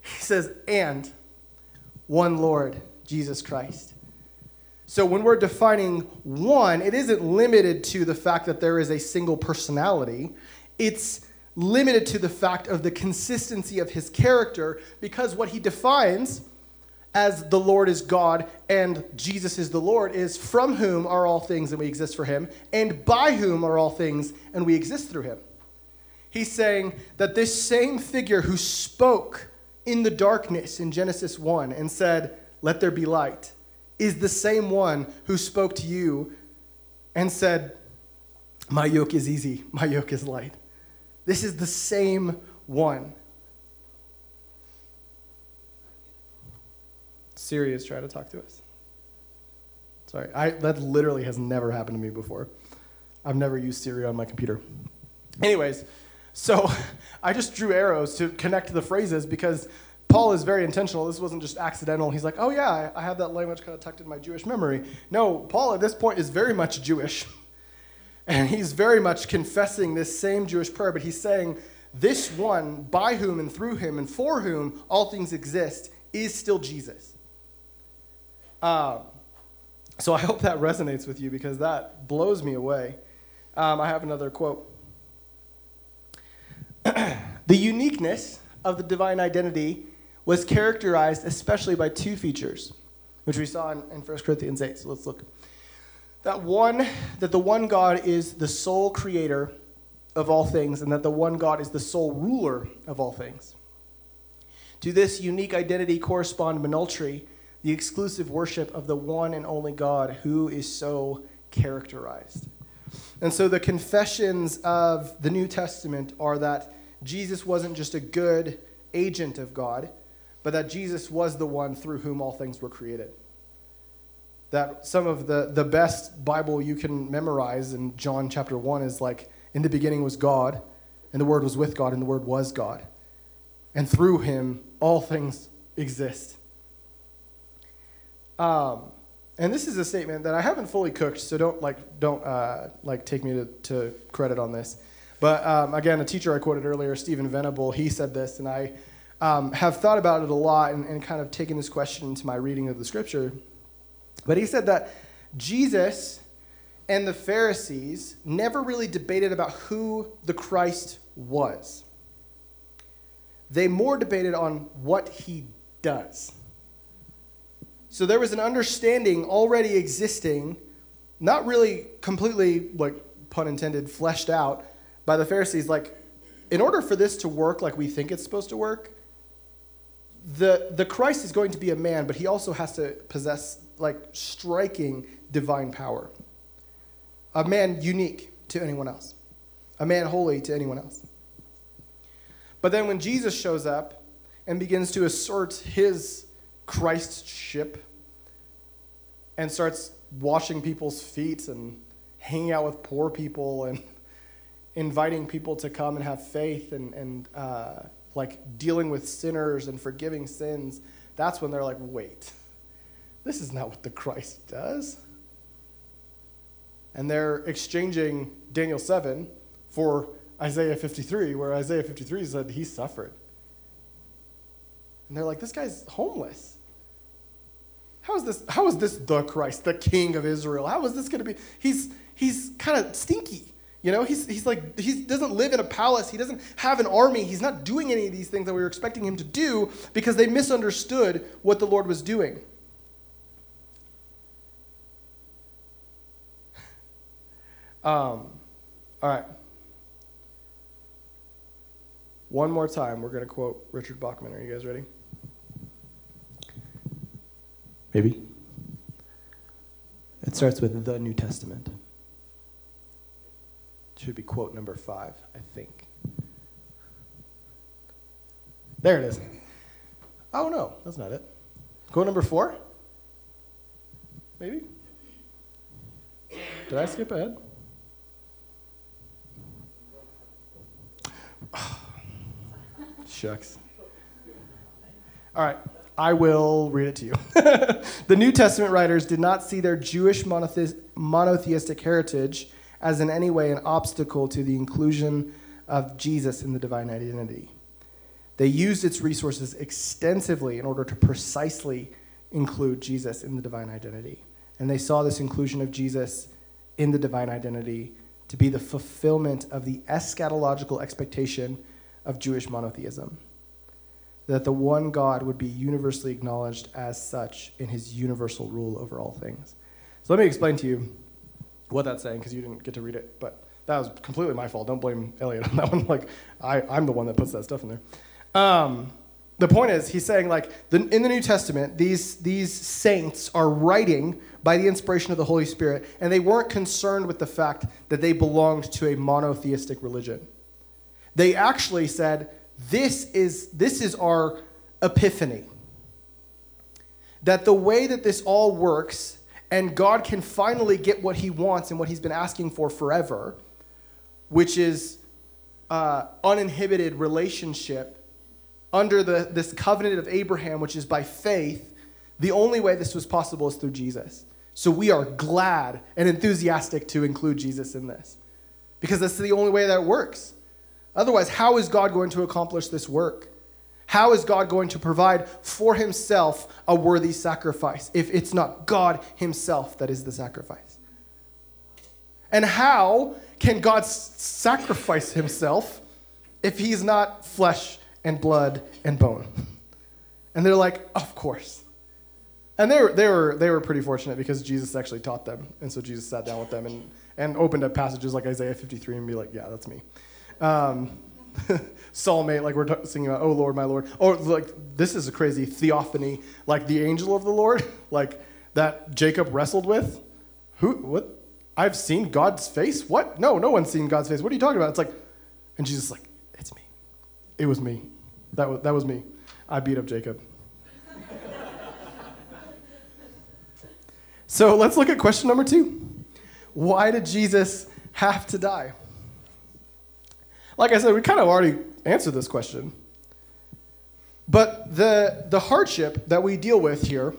[0.00, 1.10] He says, and
[2.06, 3.94] one Lord, Jesus Christ.
[4.86, 8.98] So when we're defining one, it isn't limited to the fact that there is a
[8.98, 10.34] single personality.
[10.78, 11.22] It's
[11.54, 16.42] limited to the fact of the consistency of his character because what he defines
[17.14, 21.40] as the Lord is God and Jesus is the Lord is from whom are all
[21.40, 25.10] things and we exist for him, and by whom are all things and we exist
[25.10, 25.38] through him.
[26.30, 29.48] He's saying that this same figure who spoke
[29.84, 33.52] in the darkness in Genesis 1 and said, Let there be light,
[33.98, 36.32] is the same one who spoke to you
[37.14, 37.76] and said,
[38.70, 40.54] My yoke is easy, my yoke is light.
[41.24, 43.14] This is the same one.
[47.34, 48.62] Siri is trying to talk to us.
[50.06, 52.48] Sorry, I, that literally has never happened to me before.
[53.24, 54.60] I've never used Siri on my computer.
[55.42, 55.84] Anyways,
[56.32, 56.70] so
[57.22, 59.68] I just drew arrows to connect the phrases because
[60.08, 61.06] Paul is very intentional.
[61.06, 62.10] This wasn't just accidental.
[62.10, 64.84] He's like, oh, yeah, I have that language kind of tucked in my Jewish memory.
[65.10, 67.26] No, Paul at this point is very much Jewish.
[68.26, 71.58] And he's very much confessing this same Jewish prayer, but he's saying,
[71.94, 76.58] this one, by whom and through him and for whom all things exist, is still
[76.58, 77.14] Jesus.
[78.62, 79.00] Um,
[79.98, 82.96] so I hope that resonates with you because that blows me away.
[83.56, 84.68] Um, I have another quote.
[86.84, 89.84] the uniqueness of the divine identity
[90.24, 92.72] was characterized especially by two features,
[93.24, 94.78] which we saw in, in 1 Corinthians 8.
[94.78, 95.22] So let's look.
[96.22, 96.86] That one,
[97.18, 99.52] that the one God is the sole creator
[100.14, 103.54] of all things, and that the one God is the sole ruler of all things.
[104.82, 107.22] To this unique identity correspond monolatry,
[107.62, 112.48] the exclusive worship of the one and only God who is so characterized.
[113.20, 118.58] And so the confessions of the New Testament are that Jesus wasn't just a good
[118.94, 119.90] agent of God,
[120.42, 123.12] but that Jesus was the one through whom all things were created.
[124.52, 129.00] That some of the, the best Bible you can memorize in John chapter 1 is
[129.00, 130.62] like, in the beginning was God,
[131.12, 132.86] and the Word was with God, and the Word was God.
[133.74, 136.36] And through him, all things exist.
[138.38, 138.92] Um,
[139.38, 142.68] and this is a statement that I haven't fully cooked, so don't like don't uh,
[142.82, 144.76] like take me to, to credit on this.
[145.20, 148.72] But um, again, a teacher I quoted earlier, Stephen Venable, he said this, and I
[149.20, 152.26] um, have thought about it a lot and, and kind of taken this question into
[152.26, 153.32] my reading of the scripture.
[154.24, 154.90] But he said that
[155.36, 156.20] Jesus
[156.88, 161.84] and the Pharisees never really debated about who the Christ was.
[163.50, 165.44] They more debated on what he
[165.82, 166.32] does.
[167.88, 170.56] So there was an understanding already existing,
[171.20, 172.94] not really completely, like,
[173.28, 174.64] pun intended, fleshed out
[175.04, 175.68] by the Pharisees.
[175.68, 175.94] Like,
[176.50, 178.92] in order for this to work like we think it's supposed to work,
[180.38, 183.58] the, the Christ is going to be a man, but he also has to possess,
[183.78, 186.10] like, striking divine power.
[187.34, 189.14] A man unique to anyone else,
[189.78, 191.06] a man holy to anyone else.
[192.60, 194.02] But then when Jesus shows up
[194.46, 196.26] and begins to assert his
[196.66, 197.78] Christship
[199.36, 201.80] and starts washing people's feet and
[202.18, 203.82] hanging out with poor people and
[204.74, 207.80] inviting people to come and have faith and, and uh,
[208.14, 210.80] like dealing with sinners and forgiving sins,
[211.16, 212.32] that's when they're like, wait,
[213.24, 214.98] this is not what the Christ does.
[216.94, 219.28] And they're exchanging Daniel 7
[219.70, 220.10] for
[220.40, 223.12] Isaiah 53, where Isaiah 53 said he suffered.
[225.08, 226.56] And they're like, this guy's homeless.
[228.02, 230.66] How is this, how is this the Christ, the King of Israel?
[230.66, 231.38] How is this going to be?
[231.60, 233.52] He's, he's kind of stinky.
[233.82, 236.10] You know, he's, he's like, he doesn't live in a palace.
[236.10, 237.24] He doesn't have an army.
[237.24, 240.16] He's not doing any of these things that we were expecting him to do because
[240.16, 242.40] they misunderstood what the Lord was doing.
[247.84, 248.30] Um,
[249.02, 249.24] all right.
[252.28, 254.32] One more time, we're going to quote Richard Bauckham.
[254.32, 254.84] Are you guys ready?
[257.92, 258.22] Maybe.
[260.22, 261.68] It starts with the New Testament.
[263.96, 265.86] It Should be quote number five, I think.
[268.80, 269.20] There it is.
[270.32, 271.22] Oh no, that's not it.
[271.90, 272.56] Quote number four?
[274.40, 274.62] Maybe?
[276.68, 277.36] Did I skip ahead?
[283.06, 283.58] Shucks.
[285.34, 285.58] All right.
[285.96, 287.12] I will read it to you.
[288.06, 292.48] the New Testament writers did not see their Jewish monotheistic heritage
[292.80, 295.34] as in any way an obstacle to the inclusion
[295.68, 297.50] of Jesus in the divine identity.
[298.38, 301.92] They used its resources extensively in order to precisely
[302.32, 304.24] include Jesus in the divine identity.
[304.58, 306.28] And they saw this inclusion of Jesus
[306.78, 307.94] in the divine identity
[308.32, 311.62] to be the fulfillment of the eschatological expectation
[312.06, 313.18] of Jewish monotheism.
[314.26, 318.98] That the one God would be universally acknowledged as such in his universal rule over
[318.98, 319.54] all things.
[320.02, 320.96] So let me explain to you
[321.68, 324.48] what that's saying because you didn't get to read it, but that was completely my
[324.48, 324.66] fault.
[324.66, 325.86] Don't blame Elliot on that one.
[325.86, 326.08] Like,
[326.40, 327.80] I, I'm the one that puts that stuff in there.
[328.34, 328.92] Um,
[329.42, 333.50] the point is, he's saying, like, the, in the New Testament, these, these saints are
[333.50, 337.66] writing by the inspiration of the Holy Spirit, and they weren't concerned with the fact
[337.88, 340.24] that they belonged to a monotheistic religion.
[341.16, 342.30] They actually said,
[342.70, 344.38] this is, this is our
[344.80, 345.42] epiphany.
[347.24, 349.18] That the way that this all works,
[349.50, 353.34] and God can finally get what he wants and what he's been asking for forever,
[354.28, 354.98] which is
[355.68, 357.98] uh, uninhibited relationship
[358.72, 361.74] under the, this covenant of Abraham, which is by faith,
[362.18, 364.24] the only way this was possible is through Jesus.
[364.54, 368.18] So we are glad and enthusiastic to include Jesus in this
[368.80, 370.34] because that's the only way that works.
[370.94, 373.28] Otherwise, how is God going to accomplish this work?
[373.86, 379.00] How is God going to provide for himself a worthy sacrifice if it's not God
[379.16, 380.78] himself that is the sacrifice?
[382.30, 385.80] And how can God sacrifice himself
[386.42, 389.26] if he's not flesh and blood and bone?
[390.34, 391.62] And they're like, Of course.
[392.58, 395.48] And they were, they, were, they were pretty fortunate because Jesus actually taught them.
[395.60, 398.96] And so Jesus sat down with them and, and opened up passages like Isaiah 53
[398.96, 399.82] and be like, Yeah, that's me.
[400.40, 400.98] Um,
[401.92, 403.88] soulmate, like we're t- singing about, oh Lord, my Lord.
[403.98, 408.20] Or like, this is a crazy theophany, like the angel of the Lord, like
[408.54, 410.00] that Jacob wrestled with.
[410.58, 411.18] Who, what?
[411.56, 412.88] I've seen God's face?
[412.88, 413.18] What?
[413.20, 414.22] No, no one's seen God's face.
[414.22, 414.70] What are you talking about?
[414.70, 414.92] It's like,
[415.58, 416.02] and Jesus like,
[416.34, 416.62] it's me.
[417.38, 417.82] It was me.
[418.34, 419.02] That was, that was me.
[419.48, 420.20] I beat up Jacob.
[424.26, 425.88] so let's look at question number two.
[426.54, 428.72] Why did Jesus have to die?
[430.56, 432.72] Like I said, we kind of already answered this question.
[434.28, 437.14] But the, the hardship that we deal with here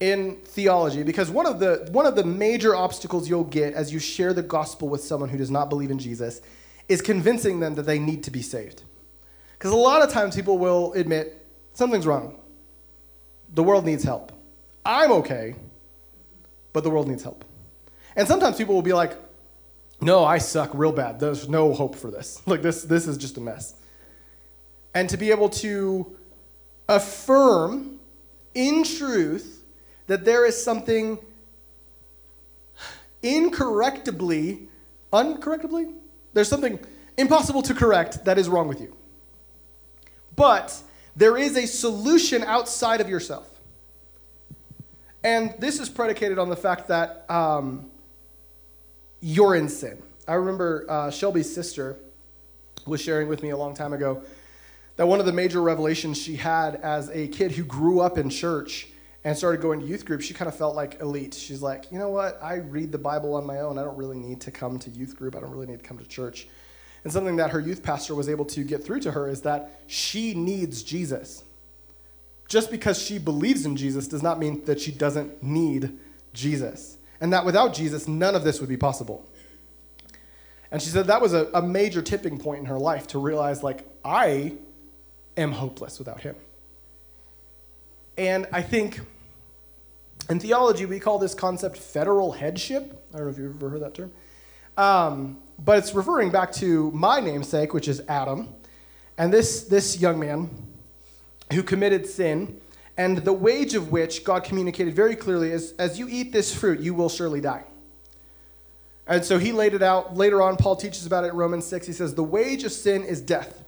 [0.00, 3.98] in theology because one of the one of the major obstacles you'll get as you
[4.00, 6.40] share the gospel with someone who does not believe in Jesus
[6.88, 8.82] is convincing them that they need to be saved.
[9.64, 11.42] Because a lot of times people will admit
[11.72, 12.38] something's wrong.
[13.54, 14.30] The world needs help.
[14.84, 15.54] I'm okay,
[16.74, 17.46] but the world needs help.
[18.14, 19.16] And sometimes people will be like,
[20.02, 21.18] "No, I suck real bad.
[21.18, 22.42] There's no hope for this.
[22.46, 23.74] Like this this is just a mess."
[24.94, 26.14] And to be able to
[26.86, 28.00] affirm
[28.52, 29.64] in truth
[30.08, 31.18] that there is something
[33.22, 34.66] incorrectably,
[35.10, 35.94] uncorrectably,
[36.34, 36.78] there's something
[37.16, 38.94] impossible to correct that is wrong with you.
[40.36, 40.80] But
[41.16, 43.48] there is a solution outside of yourself.
[45.22, 47.90] And this is predicated on the fact that um,
[49.20, 50.02] you're in sin.
[50.28, 51.96] I remember uh, Shelby's sister
[52.86, 54.22] was sharing with me a long time ago
[54.96, 58.28] that one of the major revelations she had as a kid who grew up in
[58.28, 58.88] church
[59.24, 61.32] and started going to youth group, she kind of felt like elite.
[61.32, 62.38] She's like, you know what?
[62.42, 63.78] I read the Bible on my own.
[63.78, 65.34] I don't really need to come to youth group.
[65.34, 66.46] I don't really need to come to church.
[67.04, 69.82] And something that her youth pastor was able to get through to her is that
[69.86, 71.44] she needs Jesus.
[72.48, 75.98] Just because she believes in Jesus does not mean that she doesn't need
[76.32, 76.96] Jesus.
[77.20, 79.28] And that without Jesus, none of this would be possible.
[80.70, 83.62] And she said that was a, a major tipping point in her life to realize,
[83.62, 84.54] like, I
[85.36, 86.36] am hopeless without him.
[88.16, 89.00] And I think
[90.30, 93.04] in theology, we call this concept federal headship.
[93.12, 94.12] I don't know if you've ever heard that term.
[94.76, 98.48] Um, but it's referring back to my namesake, which is Adam,
[99.16, 100.50] and this, this young man
[101.52, 102.60] who committed sin,
[102.96, 106.80] and the wage of which God communicated very clearly is as you eat this fruit,
[106.80, 107.64] you will surely die.
[109.06, 110.16] And so he laid it out.
[110.16, 111.86] Later on, Paul teaches about it in Romans 6.
[111.86, 113.62] He says, The wage of sin is death.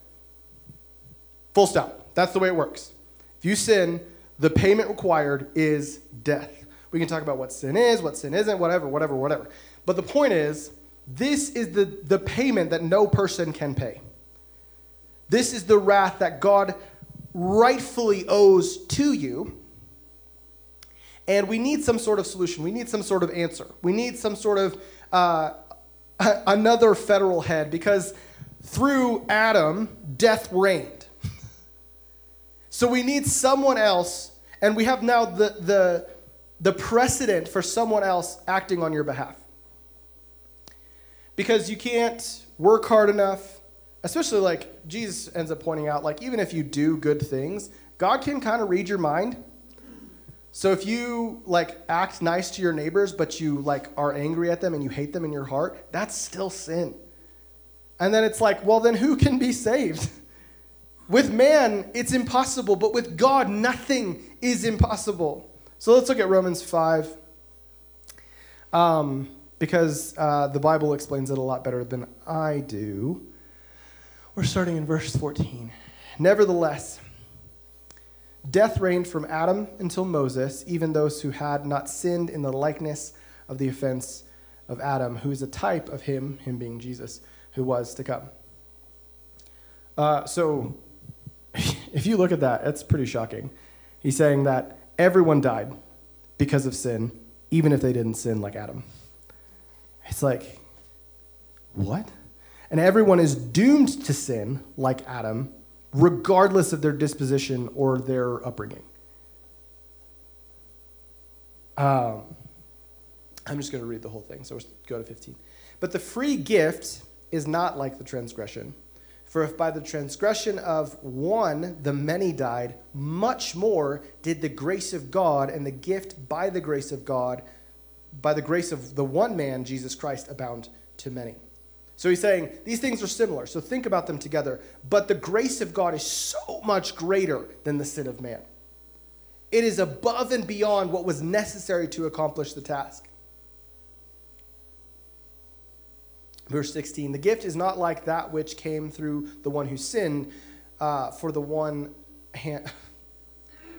[1.55, 2.14] Full stop.
[2.14, 2.93] That's the way it works.
[3.39, 4.01] If you sin,
[4.39, 6.64] the payment required is death.
[6.91, 9.49] We can talk about what sin is, what sin isn't, whatever, whatever, whatever.
[9.84, 10.70] But the point is,
[11.07, 14.01] this is the, the payment that no person can pay.
[15.29, 16.75] This is the wrath that God
[17.35, 19.61] rightfully owes to you.
[21.29, 22.63] And we need some sort of solution.
[22.65, 23.67] We need some sort of answer.
[23.83, 24.81] We need some sort of
[25.13, 25.55] uh,
[26.47, 28.15] another federal head because
[28.63, 31.07] through Adam, death reigned.
[32.69, 36.11] So we need someone else, and we have now the, the,
[36.61, 39.35] the precedent for someone else acting on your behalf.
[41.37, 43.61] Because you can't work hard enough,
[44.03, 48.22] especially like Jesus ends up pointing out, like even if you do good things, God
[48.22, 49.43] can kind of read your mind.
[50.53, 54.62] So if you like act nice to your neighbors, but you like are angry at
[54.62, 56.95] them and you hate them in your heart, that's still sin.
[58.01, 60.09] And then it's like, well, then who can be saved?
[61.09, 65.49] With man, it's impossible, but with God, nothing is impossible.
[65.78, 67.16] So let's look at Romans 5,
[68.72, 69.28] um,
[69.59, 73.27] because uh, the Bible explains it a lot better than I do.
[74.35, 75.73] We're starting in verse 14.
[76.19, 77.01] Nevertheless,
[78.51, 83.15] death reigned from Adam until Moses, even those who had not sinned in the likeness
[83.49, 84.25] of the offense
[84.69, 87.21] of Adam, who is a type of him, him being Jesus,
[87.53, 88.23] who was to come.
[89.97, 90.77] Uh, so,
[91.55, 93.51] if you look at that, it's pretty shocking.
[94.01, 95.75] He's saying that everyone died
[96.39, 97.13] because of sin,
[97.51, 98.85] even if they didn't sin like Adam.
[100.09, 100.61] It's like,
[101.75, 102.09] what?
[102.71, 105.53] And everyone is doomed to sin like Adam,
[105.93, 108.83] regardless of their disposition or their upbringing.
[111.77, 112.23] Um,
[113.47, 115.37] I'm just going to read the whole thing, so let's go to 15.
[115.79, 118.75] But the free gift is not like the transgression.
[119.25, 124.93] For if by the transgression of one the many died, much more did the grace
[124.93, 127.43] of God and the gift by the grace of God,
[128.21, 131.35] by the grace of the one man, Jesus Christ, abound to many.
[131.97, 134.61] So he's saying these things are similar, so think about them together.
[134.89, 138.43] But the grace of God is so much greater than the sin of man.
[139.51, 143.09] It is above and beyond what was necessary to accomplish the task.
[146.49, 150.33] Verse 16 The gift is not like that which came through the one who sinned,
[150.81, 151.95] uh, for the one
[152.35, 152.71] hand.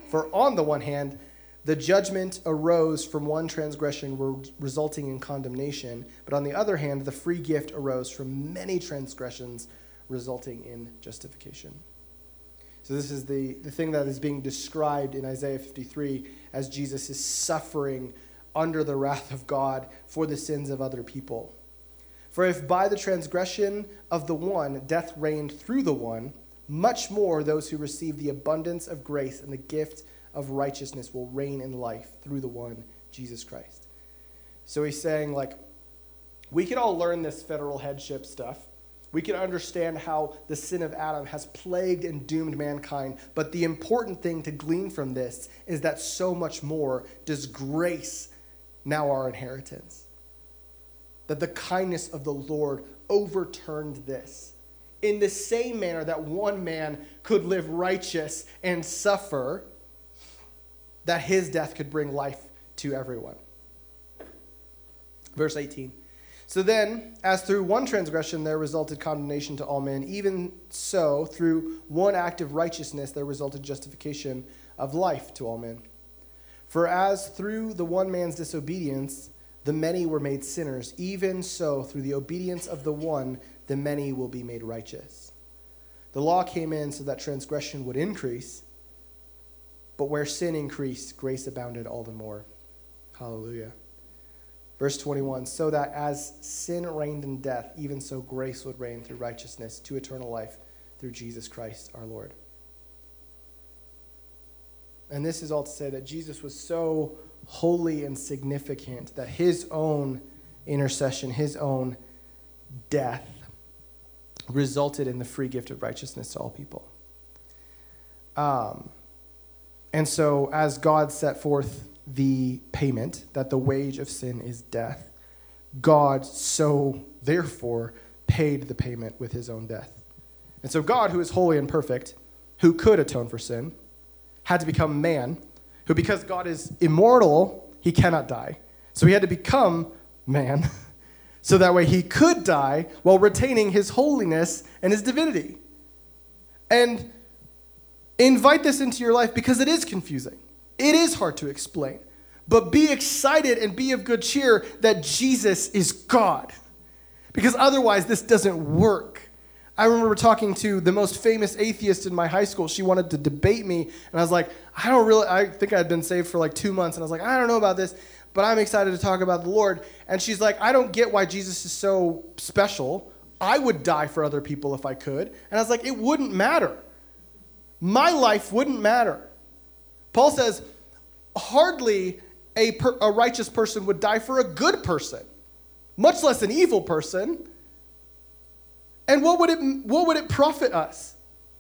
[0.09, 1.19] For on the one hand,
[1.67, 6.05] the judgment arose from one transgression, resulting in condemnation.
[6.23, 9.67] But on the other hand, the free gift arose from many transgressions,
[10.07, 11.77] resulting in justification.
[12.83, 17.09] So, this is the, the thing that is being described in Isaiah 53 as Jesus
[17.09, 18.13] is suffering
[18.55, 21.53] under the wrath of God for the sins of other people.
[22.29, 26.31] For if by the transgression of the one death reigned through the one,
[26.69, 30.03] much more those who receive the abundance of grace and the gift
[30.33, 33.87] of righteousness will reign in life through the one, Jesus Christ.
[34.65, 35.53] So he's saying, like,
[36.51, 38.59] we can all learn this federal headship stuff.
[39.11, 43.17] We can understand how the sin of Adam has plagued and doomed mankind.
[43.35, 48.29] But the important thing to glean from this is that so much more does grace
[48.85, 50.03] now our inheritance.
[51.27, 54.53] That the kindness of the Lord overturned this.
[55.01, 59.63] In the same manner that one man could live righteous and suffer,
[61.07, 62.39] that his death could bring life
[62.77, 63.35] to everyone.
[65.35, 65.91] Verse 18.
[66.45, 71.81] So then, as through one transgression there resulted condemnation to all men, even so, through
[71.87, 74.45] one act of righteousness there resulted justification
[74.77, 75.81] of life to all men.
[76.67, 79.29] For as through the one man's disobedience
[79.63, 83.37] the many were made sinners, even so, through the obedience of the one,
[83.67, 85.33] the many will be made righteous.
[86.13, 88.63] The law came in so that transgression would increase.
[89.97, 92.45] But where sin increased, grace abounded all the more.
[93.17, 93.71] Hallelujah.
[94.79, 99.17] Verse 21 So that as sin reigned in death, even so grace would reign through
[99.17, 100.57] righteousness to eternal life
[100.99, 102.33] through Jesus Christ our Lord.
[105.09, 109.67] And this is all to say that Jesus was so holy and significant that his
[109.71, 110.21] own
[110.65, 111.95] intercession, his own
[112.89, 113.25] death,
[114.49, 116.87] resulted in the free gift of righteousness to all people.
[118.35, 118.89] Um,
[119.97, 125.11] and so, as God set forth the payment, that the wage of sin is death,
[125.81, 127.95] God so therefore
[128.27, 130.03] paid the payment with his own death.
[130.61, 132.13] And so, God, who is holy and perfect,
[132.59, 133.73] who could atone for sin,
[134.43, 135.41] had to become man,
[135.87, 138.59] who, because God is immortal, he cannot die.
[138.93, 139.91] So, he had to become
[140.27, 140.69] man,
[141.41, 145.57] so that way he could die while retaining his holiness and his divinity.
[146.69, 147.11] And
[148.19, 150.37] Invite this into your life because it is confusing.
[150.77, 151.99] It is hard to explain.
[152.47, 156.53] But be excited and be of good cheer that Jesus is God.
[157.33, 159.21] Because otherwise, this doesn't work.
[159.77, 162.67] I remember talking to the most famous atheist in my high school.
[162.67, 165.87] She wanted to debate me, and I was like, I don't really, I think I'd
[165.87, 167.93] been saved for like two months, and I was like, I don't know about this,
[168.33, 169.81] but I'm excited to talk about the Lord.
[170.07, 173.11] And she's like, I don't get why Jesus is so special.
[173.39, 175.27] I would die for other people if I could.
[175.27, 176.75] And I was like, it wouldn't matter
[177.79, 179.21] my life wouldn't matter.
[180.13, 180.61] Paul says,
[181.35, 182.19] hardly
[182.55, 185.23] a, per, a righteous person would die for a good person,
[185.95, 187.47] much less an evil person.
[189.07, 191.13] And what would it, what would it profit us?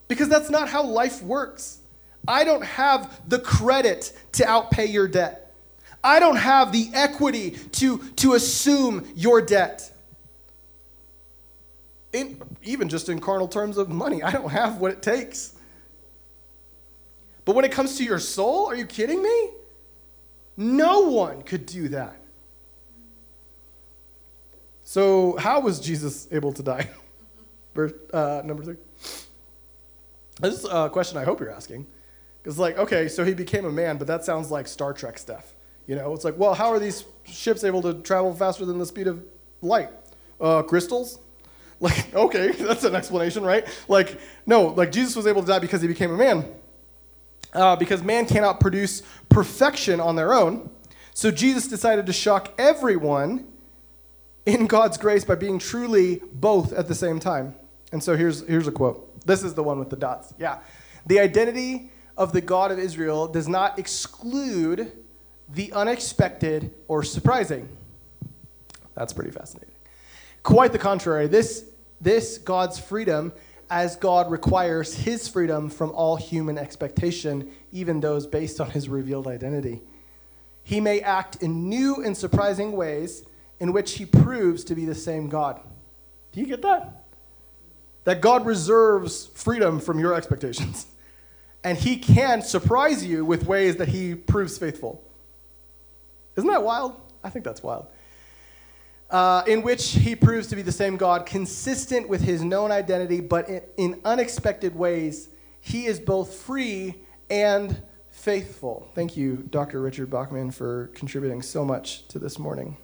[0.07, 1.79] Because that's not how life works.
[2.27, 5.53] I don't have the credit to outpay your debt.
[6.03, 9.91] I don't have the equity to, to assume your debt.
[12.13, 15.53] In, even just in carnal terms of money, I don't have what it takes.
[17.47, 19.51] But when it comes to your soul, are you kidding me?
[20.57, 22.19] No one could do that.
[24.83, 26.89] So, how was Jesus able to die?
[27.73, 28.75] Verse uh, number three.
[30.41, 31.87] This is a question I hope you're asking.
[32.43, 35.53] Because, like, okay, so he became a man, but that sounds like Star Trek stuff.
[35.85, 38.85] You know, it's like, well, how are these ships able to travel faster than the
[38.85, 39.23] speed of
[39.61, 39.91] light?
[40.41, 41.19] Uh, crystals?
[41.79, 43.65] Like, okay, that's an explanation, right?
[43.87, 46.45] Like, no, like Jesus was able to die because he became a man
[47.53, 50.69] uh, because man cannot produce perfection on their own.
[51.13, 53.47] So Jesus decided to shock everyone
[54.45, 57.55] in God's grace by being truly both at the same time.
[57.91, 59.25] And so here's, here's a quote.
[59.25, 60.33] This is the one with the dots.
[60.37, 60.59] Yeah.
[61.05, 64.91] The identity of the God of Israel does not exclude
[65.49, 67.69] the unexpected or surprising.
[68.95, 69.73] That's pretty fascinating.
[70.43, 71.27] Quite the contrary.
[71.27, 71.65] This,
[72.01, 73.33] this God's freedom
[73.69, 79.27] as God requires his freedom from all human expectation, even those based on his revealed
[79.27, 79.81] identity.
[80.63, 83.23] He may act in new and surprising ways
[83.59, 85.59] in which he proves to be the same God.
[86.31, 87.05] Do you get that?
[88.03, 90.87] That God reserves freedom from your expectations.
[91.63, 95.03] And he can surprise you with ways that he proves faithful.
[96.37, 96.95] Isn't that wild?
[97.23, 97.87] I think that's wild
[99.09, 103.21] uh, in which he proves to be the same God, consistent with his known identity,
[103.21, 105.29] but in, in unexpected ways,
[105.61, 106.95] he is both free
[107.29, 108.89] and faithful.
[108.95, 109.81] Thank you, Dr.
[109.81, 112.77] Richard Bauckham, for contributing so much to this morning.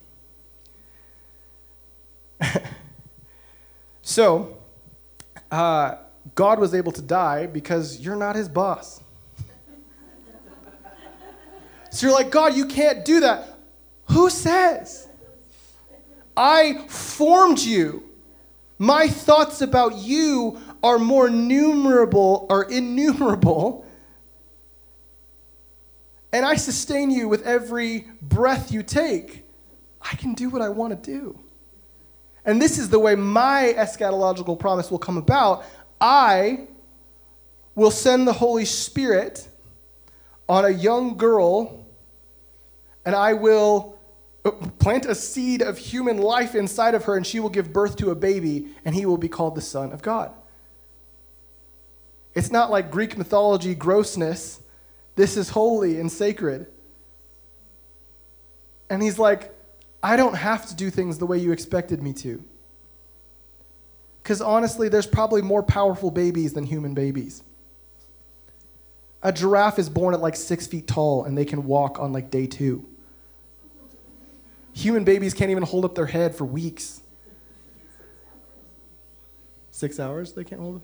[4.01, 4.57] so,
[5.51, 5.95] uh,
[6.35, 9.01] God was able to die because you're not his boss.
[11.91, 13.57] so you're like, God, you can't do that.
[14.05, 15.07] Who says?
[16.35, 18.03] I formed you.
[18.77, 23.85] My thoughts about you are more numerable or innumerable.
[26.31, 29.45] And I sustain you with every breath you take.
[30.01, 31.39] I can do what I want to do.
[32.45, 35.63] And this is the way my eschatological promise will come about.
[36.01, 36.67] I
[37.75, 39.47] will send the Holy Spirit
[40.49, 41.85] on a young girl,
[43.05, 43.92] and I will
[44.51, 48.11] plant a seed of human life inside of her, and she will give birth to
[48.11, 50.31] a baby, and he will be called the Son of God.
[52.35, 54.59] It's not like Greek mythology grossness.
[55.15, 56.67] This is holy and sacred.
[58.89, 59.53] And he's like,
[60.01, 62.43] I don't have to do things the way you expected me to.
[64.21, 67.43] Because honestly, there's probably more powerful babies than human babies.
[69.21, 72.29] A giraffe is born at like six feet tall and they can walk on like
[72.29, 72.85] day two.
[74.73, 77.01] Human babies can't even hold up their head for weeks.
[79.71, 80.81] Six hours they can't hold it?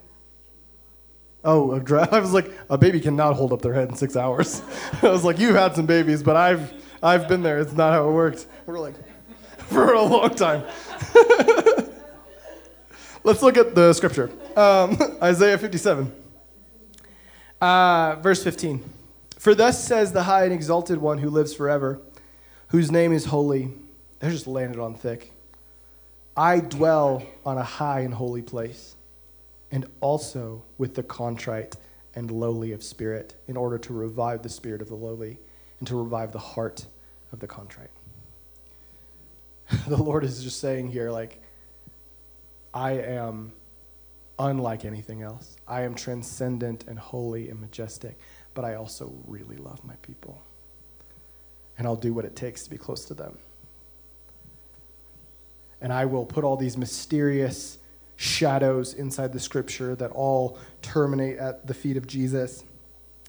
[1.44, 4.16] Oh, a dra- I was like, a baby cannot hold up their head in six
[4.16, 4.62] hours.
[5.02, 7.60] I was like, you've had some babies, but I've, I've been there.
[7.60, 8.46] It's not how it works.
[8.66, 8.96] We're like,
[9.58, 10.64] for a long time.
[13.24, 16.12] Let's look at the scripture um, Isaiah 57,
[17.62, 18.84] uh, verse 15.
[19.38, 22.02] For thus says the high and exalted one who lives forever
[22.70, 23.72] whose name is holy.
[24.20, 25.32] They're just landed on thick.
[26.36, 28.96] I dwell on a high and holy place,
[29.72, 31.76] and also with the contrite
[32.16, 35.40] and lowly of spirit, in order to revive the spirit of the lowly
[35.80, 36.86] and to revive the heart
[37.32, 37.92] of the contrite.
[39.88, 41.42] the Lord is just saying here, like,
[42.74, 43.52] I am
[44.38, 45.58] unlike anything else.
[45.68, 48.18] I am transcendent and holy and majestic,
[48.54, 50.42] but I also really love my people
[51.80, 53.38] and I'll do what it takes to be close to them.
[55.82, 57.78] And I will put all these mysterious
[58.18, 62.66] shadows inside the scripture that all terminate at the feet of Jesus.